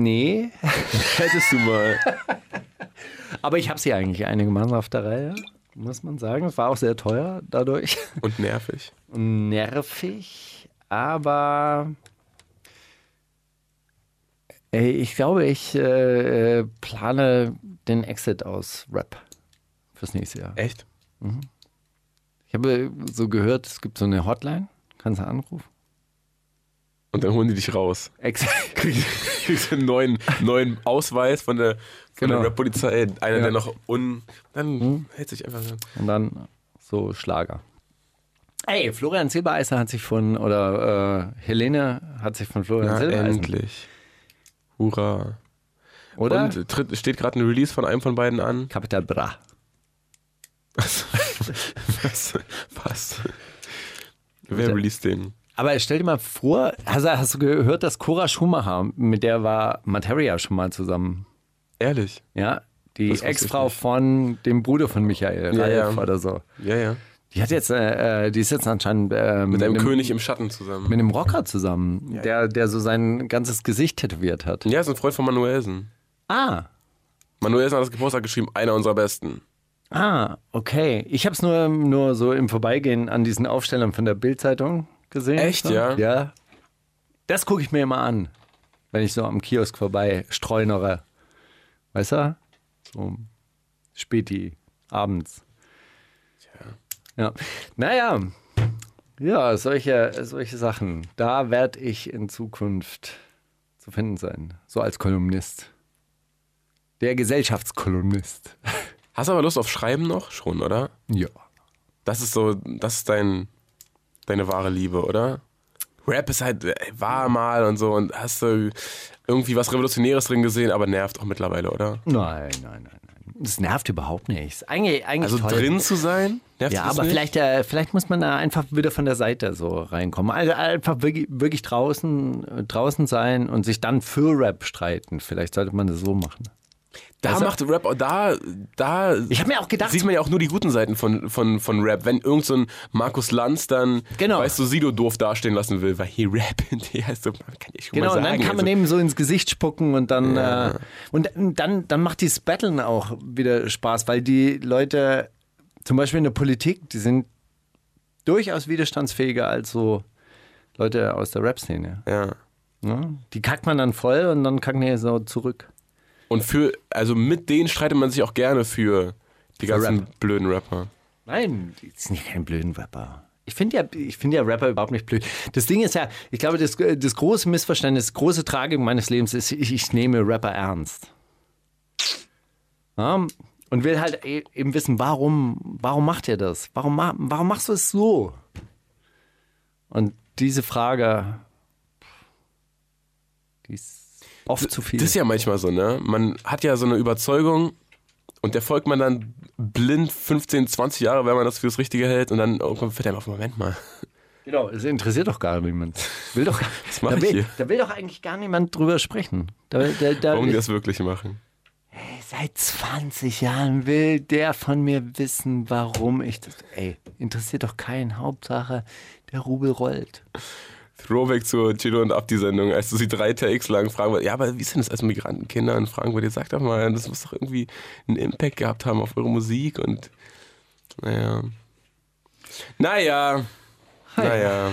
[0.00, 0.50] nee.
[1.16, 1.98] Hättest du mal.
[3.42, 5.34] Aber ich habe sie eigentlich einigermaßen auf der Reihe,
[5.74, 6.44] muss man sagen.
[6.46, 7.96] Es war auch sehr teuer dadurch.
[8.20, 8.92] Und nervig.
[9.12, 11.90] Nervig, aber
[14.72, 17.56] ich glaube, ich äh, plane
[17.88, 19.16] den Exit aus Rap
[19.94, 20.52] fürs nächste Jahr.
[20.56, 20.86] Echt?
[22.46, 24.68] Ich habe so gehört, es gibt so eine Hotline,
[24.98, 25.62] kannst du anrufen.
[27.12, 28.12] Und dann holen die dich raus.
[28.18, 28.48] Exit.
[28.76, 29.04] Kriegst,
[29.44, 31.74] kriegst einen neuen, neuen Ausweis von der,
[32.14, 32.36] von Genau.
[32.36, 33.08] der Rap-Polizei.
[33.20, 33.42] Einer, Ja.
[33.42, 34.22] der noch un.
[34.52, 35.60] Dann hält sich einfach.
[35.96, 36.46] Und dann
[36.78, 37.60] so Schlager.
[38.66, 43.26] Ey, Florian Silbereisen hat sich von, oder äh, Helene hat sich von Florian Na, Silbereisen.
[43.42, 43.88] endlich.
[44.80, 45.38] Hurra.
[46.16, 46.44] Oder?
[46.44, 48.68] Und tritt, steht gerade ein Release von einem von beiden an.
[48.68, 49.36] Capital Bra.
[50.74, 52.34] Was?
[52.82, 53.20] Was?
[54.48, 55.32] Wer released den?
[55.56, 59.42] Aber stell dir mal vor, hast, du- hast du gehört, dass Cora Schumacher, mit der
[59.42, 61.26] war Materia schon mal zusammen,
[61.78, 62.22] Ehrlich?
[62.34, 62.62] ja?
[62.96, 66.02] Die Ex-Frau von dem Bruder von Michael, Ja, Ralf ja.
[66.02, 66.40] oder so.
[66.58, 66.96] Ja, ja.
[67.34, 70.50] Die hat jetzt, äh, äh, die ist jetzt anscheinend äh, Mit einem König im Schatten
[70.50, 70.84] zusammen.
[70.88, 74.64] mit einem Rocker zusammen, der, der so sein ganzes Gesicht tätowiert hat.
[74.64, 75.90] ja, ist ein Freund von Manuelsen.
[76.28, 76.64] Ah,
[77.40, 79.42] Manuelsen hat das Geburtstag geschrieben, einer unserer besten.
[79.90, 81.04] ah, okay.
[81.08, 85.38] Ich habe es nur, nur so im Vorbeigehen an diesen Aufstellern von der Bildzeitung gesehen.
[85.38, 85.72] Echt, so.
[85.72, 85.96] ja?
[85.96, 86.32] Ja.
[87.28, 88.28] Das gucke ich mir immer an,
[88.90, 91.02] wenn ich so am Kiosk vorbei streunere.
[91.92, 92.36] Weißt du?
[92.92, 93.16] So
[93.94, 94.52] späti,
[94.90, 95.44] abends.
[97.16, 97.32] Ja.
[97.76, 98.20] Naja,
[99.20, 101.06] ja, solche, solche Sachen.
[101.16, 103.18] Da werde ich in Zukunft
[103.76, 104.54] zu finden sein.
[104.66, 105.70] So als Kolumnist.
[107.02, 108.56] Der Gesellschaftskolumnist.
[109.12, 110.30] Hast du aber Lust auf Schreiben noch?
[110.30, 110.88] Schon, oder?
[111.08, 111.28] Ja.
[112.04, 113.48] Das ist so, das ist dein,
[114.24, 115.42] deine wahre Liebe, oder?
[116.08, 118.70] Rap ist halt, äh, war mal und so und hast du
[119.26, 121.98] irgendwie was Revolutionäres drin gesehen, aber nervt auch mittlerweile, oder?
[122.06, 123.09] Nein, nein, nein, nein.
[123.38, 124.40] Das nervt überhaupt nicht.
[124.46, 125.50] Ist Eigentlich, eigentlich Also toll.
[125.58, 126.40] drin zu sein?
[126.58, 127.10] Nervt Ja, aber nicht?
[127.12, 130.30] vielleicht, äh, vielleicht muss man da einfach wieder von der Seite so reinkommen.
[130.30, 135.20] Also einfach wirklich, wirklich draußen, äh, draußen sein und sich dann für Rap streiten.
[135.20, 136.44] Vielleicht sollte man das so machen.
[137.22, 138.34] Da Also- macht Rap, da,
[138.76, 141.28] da Ich habe mir auch gedacht, sieht man ja auch nur die guten Seiten von,
[141.28, 142.06] von, von Rap.
[142.06, 144.38] Wenn irgend so ein Markus Lanz dann, Genau.
[144.38, 146.62] weißt du, Sido doof dastehen lassen will, weil hier Rap,
[146.94, 148.38] der heißt so, kann ich schon genau, mal und sagen.
[148.38, 150.72] dann kann man also, eben so ins Gesicht spucken und dann, äh,
[151.12, 155.28] und dann, dann macht dieses Battlen auch wieder Spaß, weil die Leute,
[155.84, 157.26] zum Beispiel in der Politik, die sind
[158.24, 160.04] durchaus widerstandsfähiger als so
[160.78, 162.02] Leute aus der Rap-Szene.
[162.08, 162.28] ja.
[162.82, 163.18] Ne?
[163.34, 165.69] Die kackt man dann voll und dann kacken die so zurück.
[166.30, 169.14] Und für, also mit denen streitet man sich auch gerne für
[169.60, 170.20] die Für ganzen Rap.
[170.20, 170.86] blöden Rapper.
[171.26, 173.24] Nein, die sind ja keine blöden Rapper.
[173.46, 175.26] Ich finde ja, ich finde ja Rapper überhaupt nicht blöd.
[175.54, 179.34] Das Ding ist ja, ich glaube, das, das große Missverständnis, das große Tragik meines Lebens
[179.34, 181.12] ist, ich, ich nehme Rapper ernst.
[182.96, 183.26] Ja,
[183.70, 186.70] und will halt e- eben wissen, warum, warum macht ihr das?
[186.74, 188.32] Warum, warum machst du es so?
[189.88, 191.40] Und diese Frage,
[193.66, 193.99] die ist
[194.50, 194.98] oft zu viel.
[194.98, 195.98] Das ist ja manchmal so, ne?
[196.02, 197.72] Man hat ja so eine Überzeugung
[198.42, 202.06] und der folgt man dann blind 15, 20 Jahre, wenn man das für das Richtige
[202.06, 203.76] hält und dann irgendwann fällt einem auf, Moment mal.
[204.44, 205.98] Genau, es interessiert doch gar niemand.
[206.34, 206.60] Will doch,
[207.02, 207.46] mach da, ich will, hier?
[207.58, 209.52] da will doch eigentlich gar niemand drüber sprechen.
[209.68, 211.40] Da, da, da, Warum die das wirklich machen.
[212.26, 216.56] Seit 20 Jahren will der von mir wissen, warum ich das.
[216.74, 218.18] Ey, interessiert doch keinen.
[218.18, 218.84] Hauptsache,
[219.32, 220.24] der Rubel rollt.
[221.06, 224.56] Throwback zur Chilo und Abdi-Sendung, als du sie drei Takes lang fragen wolltest, ja, aber
[224.56, 225.76] wie ist denn das als Migrantenkinder?
[225.76, 227.66] Und fragen wollt, ihr sagt doch mal, das muss doch irgendwie
[228.06, 230.10] einen Impact gehabt haben auf eure Musik und
[231.02, 231.42] naja.
[232.78, 233.44] Naja.
[234.16, 234.72] Naja.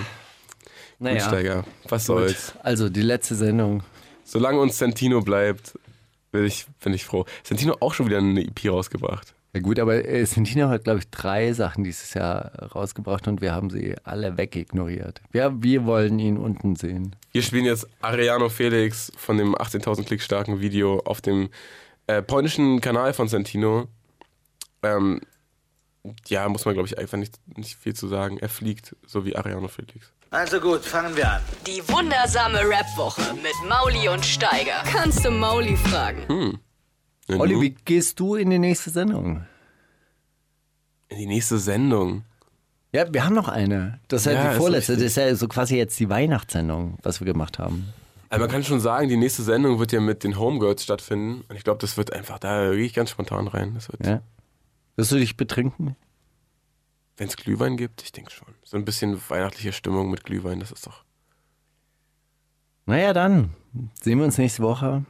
[1.00, 2.54] Naja, Steiger, was soll's.
[2.64, 3.84] also die letzte Sendung.
[4.24, 5.78] Solange uns Santino bleibt,
[6.32, 7.26] bin ich, bin ich froh.
[7.44, 9.36] Santino auch schon wieder eine EP rausgebracht.
[9.54, 13.54] Ja gut, aber äh, Santino hat, glaube ich, drei Sachen dieses Jahr rausgebracht und wir
[13.54, 15.22] haben sie alle wegignoriert.
[15.32, 17.16] Wir, wir wollen ihn unten sehen.
[17.32, 21.50] Wir spielen jetzt Ariano Felix von dem 18.000 Klick starken Video auf dem
[22.08, 23.88] äh, polnischen Kanal von Santino.
[24.84, 25.22] Ähm,
[26.28, 28.38] ja, muss man, glaube ich, einfach nicht, nicht viel zu sagen.
[28.38, 30.12] Er fliegt, so wie Ariano Felix.
[30.30, 31.42] Also gut, fangen wir an.
[31.66, 34.84] Die wundersame Rap-Woche mit Mauli und Steiger.
[34.86, 36.60] Kannst du Mauli fragen?
[37.28, 39.46] Ja, Olli, wie gehst du in die nächste Sendung?
[41.10, 42.24] In die nächste Sendung.
[42.94, 44.00] Ja, wir haben noch eine.
[44.08, 44.94] Das ist ja, Ja, die vorletzte.
[44.94, 47.94] Das ist ja so quasi jetzt die Weihnachtssendung, was wir gemacht haben.
[48.30, 51.44] Also man kann schon sagen, die nächste Sendung wird ja mit den Homegirls stattfinden.
[51.48, 53.74] Und ich glaube, das wird einfach, da gehe ich ganz spontan rein.
[53.76, 54.22] Das wird, Ja?
[54.96, 55.96] Wirst du dich betrinken?
[57.18, 58.48] Wenn es Glühwein gibt, ich denke schon.
[58.64, 61.04] So ein bisschen weihnachtliche Stimmung mit Glühwein, das ist doch.
[62.86, 63.52] Naja, dann
[64.02, 65.04] sehen wir uns nächste Woche.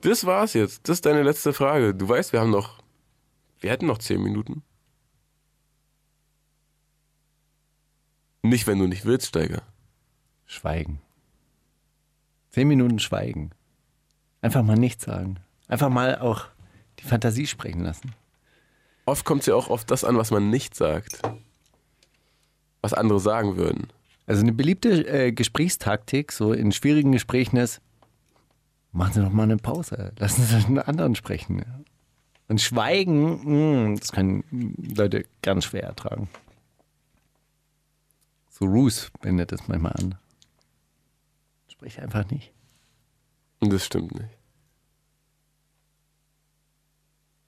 [0.00, 0.88] Das war's jetzt.
[0.88, 1.94] Das ist deine letzte Frage.
[1.94, 2.82] Du weißt, wir haben noch.
[3.60, 4.62] Wir hätten noch zehn Minuten.
[8.42, 9.62] Nicht, wenn du nicht willst, Steiger.
[10.44, 11.00] Schweigen.
[12.50, 13.50] Zehn Minuten Schweigen.
[14.40, 15.40] Einfach mal nichts sagen.
[15.66, 16.46] Einfach mal auch
[17.00, 18.14] die Fantasie sprechen lassen.
[19.04, 21.22] Oft kommt es ja auch auf das an, was man nicht sagt.
[22.82, 23.88] Was andere sagen würden.
[24.26, 27.80] Also eine beliebte äh, Gesprächstaktik, so in schwierigen Gesprächen ist,
[28.96, 30.12] machen Sie doch mal eine Pause.
[30.18, 31.64] Lassen Sie einen anderen sprechen.
[32.48, 34.44] Und Schweigen, mh, das können
[34.96, 36.28] Leute ganz schwer ertragen.
[38.48, 40.14] So Roos wendet das manchmal an.
[41.68, 42.52] Sprich einfach nicht.
[43.60, 44.30] Und das stimmt nicht.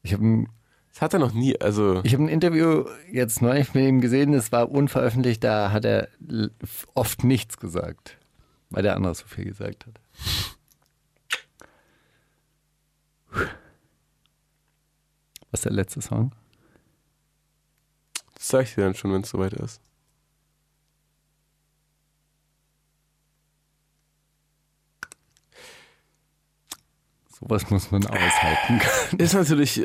[0.02, 0.48] Ich habe ein,
[0.92, 2.02] Das hat er noch nie, also.
[2.04, 6.08] ich hab ein Interview jetzt neulich mit ihm gesehen, das war unveröffentlicht, da hat er
[6.94, 8.18] oft nichts gesagt,
[8.70, 10.00] weil der andere so viel gesagt hat.
[13.30, 13.48] Was
[15.60, 16.32] ist der letzte Song?
[18.34, 19.80] Das sag ich dir dann schon, wenn es soweit ist.
[27.40, 28.80] Sowas muss man aushalten.
[29.18, 29.84] Ist natürlich.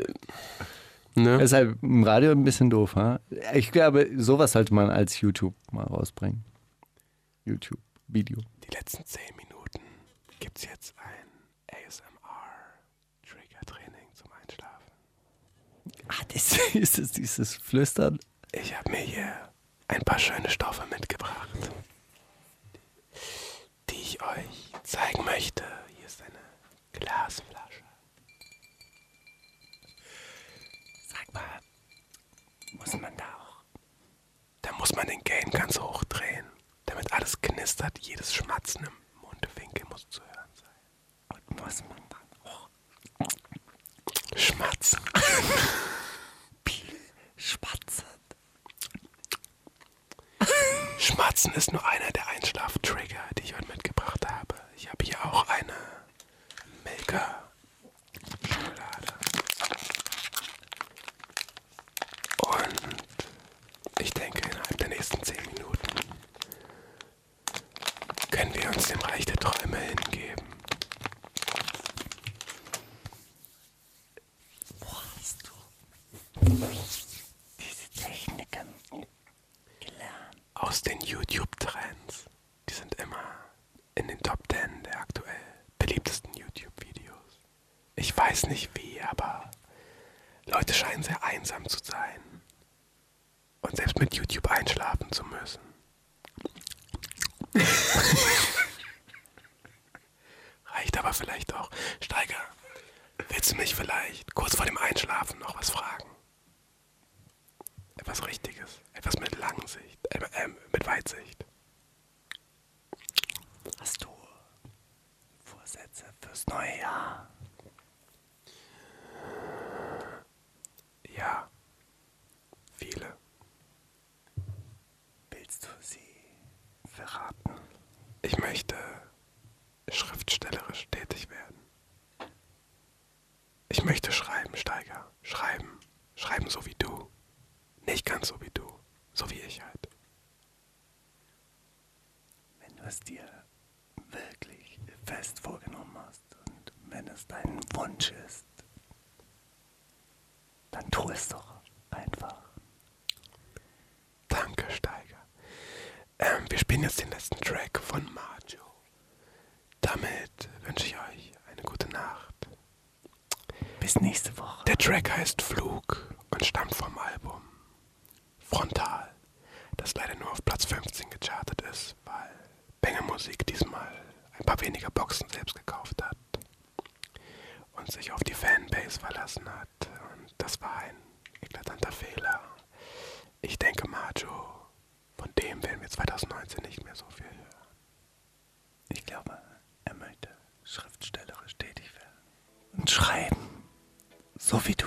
[1.16, 1.40] Ne?
[1.40, 3.20] ist halt im Radio ein bisschen doof, ha?
[3.52, 6.44] Ich glaube, sowas sollte man als YouTube mal rausbringen.
[7.44, 8.38] YouTube-Video.
[8.64, 9.78] Die letzten zehn Minuten
[10.40, 11.28] gibt's jetzt ein
[11.86, 14.90] ASMR-Trigger-Training zum Einschlafen.
[16.08, 18.18] Ah, das ist es, dieses Flüstern.
[18.52, 19.48] Ich habe mir hier
[19.88, 21.48] ein paar schöne Stoffe mitgebracht,
[23.90, 25.64] die ich euch zeigen möchte.
[25.96, 26.38] Hier ist eine
[26.92, 27.82] Glasflasche.
[31.08, 31.60] Sag mal,
[32.72, 33.62] muss man da auch?
[34.62, 36.46] Da muss man den Gain ganz hoch drehen,
[36.86, 37.98] damit alles knistert.
[38.00, 41.38] Jedes Schmatzen im Mundwinkel muss zu hören sein.
[41.48, 42.13] Und muss man auch
[44.36, 45.00] schmatzen.
[47.36, 48.04] Spatzen.
[50.98, 54.54] Schmatzen ist nur einer der Einschlaftrigger, die ich heute mitgebracht habe.
[54.76, 55.74] Ich habe hier auch eine
[56.84, 57.44] Milka
[58.48, 59.14] Schokolade.
[62.38, 63.04] Und
[64.00, 65.88] ich denke, innerhalb der nächsten 10 Minuten
[68.30, 70.43] können wir uns dem Reich der Träume hingeben.
[76.46, 78.74] Diese Techniken.
[80.54, 82.26] aus den YouTube-Trends.
[82.68, 83.24] Die sind immer
[83.94, 85.40] in den Top 10 der aktuell
[85.78, 87.40] beliebtesten YouTube-Videos.
[87.96, 89.50] Ich weiß nicht wie, aber
[90.46, 92.20] Leute scheinen sehr einsam zu sein.
[93.62, 95.60] Und selbst mit YouTube einschlafen zu müssen.
[100.66, 101.70] Reicht aber vielleicht auch.
[102.02, 102.42] Steiger,
[103.28, 106.13] willst du mich vielleicht kurz vor dem Einschlafen noch was fragen?
[107.96, 108.80] Etwas Richtiges.
[108.92, 109.98] Etwas mit Langsicht.
[110.10, 111.44] Äh, äh, mit Weitsicht.
[113.80, 114.08] Hast du
[115.44, 117.28] Vorsätze fürs neue Jahr?
[121.16, 121.48] Ja.
[122.76, 123.16] Viele.
[125.30, 125.98] Willst du sie
[126.86, 127.54] verraten?
[128.22, 128.76] Ich möchte
[129.90, 131.58] schriftstellerisch tätig werden.
[133.68, 135.10] Ich möchte schreiben, Steiger.
[135.22, 135.78] Schreiben.
[136.16, 137.10] Schreiben so wie du.
[137.86, 138.66] Nicht ganz so wie du.
[139.12, 139.88] So wie ich halt.
[142.60, 143.24] Wenn du es dir
[144.10, 148.46] wirklich fest vorgenommen hast und wenn es dein Wunsch ist,
[150.70, 151.60] dann tu es doch
[151.90, 152.42] einfach.
[154.28, 155.22] Danke, Steiger.
[156.18, 158.64] Ähm, wir spielen jetzt den letzten Track von Majo.
[159.80, 162.48] Damit wünsche ich euch eine gute Nacht.
[163.78, 164.64] Bis nächste Woche.
[164.64, 167.42] Der Track heißt Flug und stammt vom Album
[168.44, 169.10] Frontal,
[169.76, 172.30] das leider nur auf Platz 15 gechartet ist, weil
[172.80, 173.92] Benge Musik diesmal
[174.38, 176.16] ein paar weniger Boxen selbst gekauft hat
[177.72, 179.68] und sich auf die Fanbase verlassen hat.
[180.12, 180.96] Und das war ein
[181.40, 182.40] eklatanter Fehler.
[183.40, 184.68] Ich denke, Majo,
[185.16, 187.76] von dem werden wir 2019 nicht mehr so viel hören.
[188.90, 189.40] Ich glaube,
[189.84, 190.28] er möchte
[190.62, 192.78] schriftstellerisch tätig werden.
[192.78, 193.64] Und schreiben.
[194.38, 194.86] So wie du.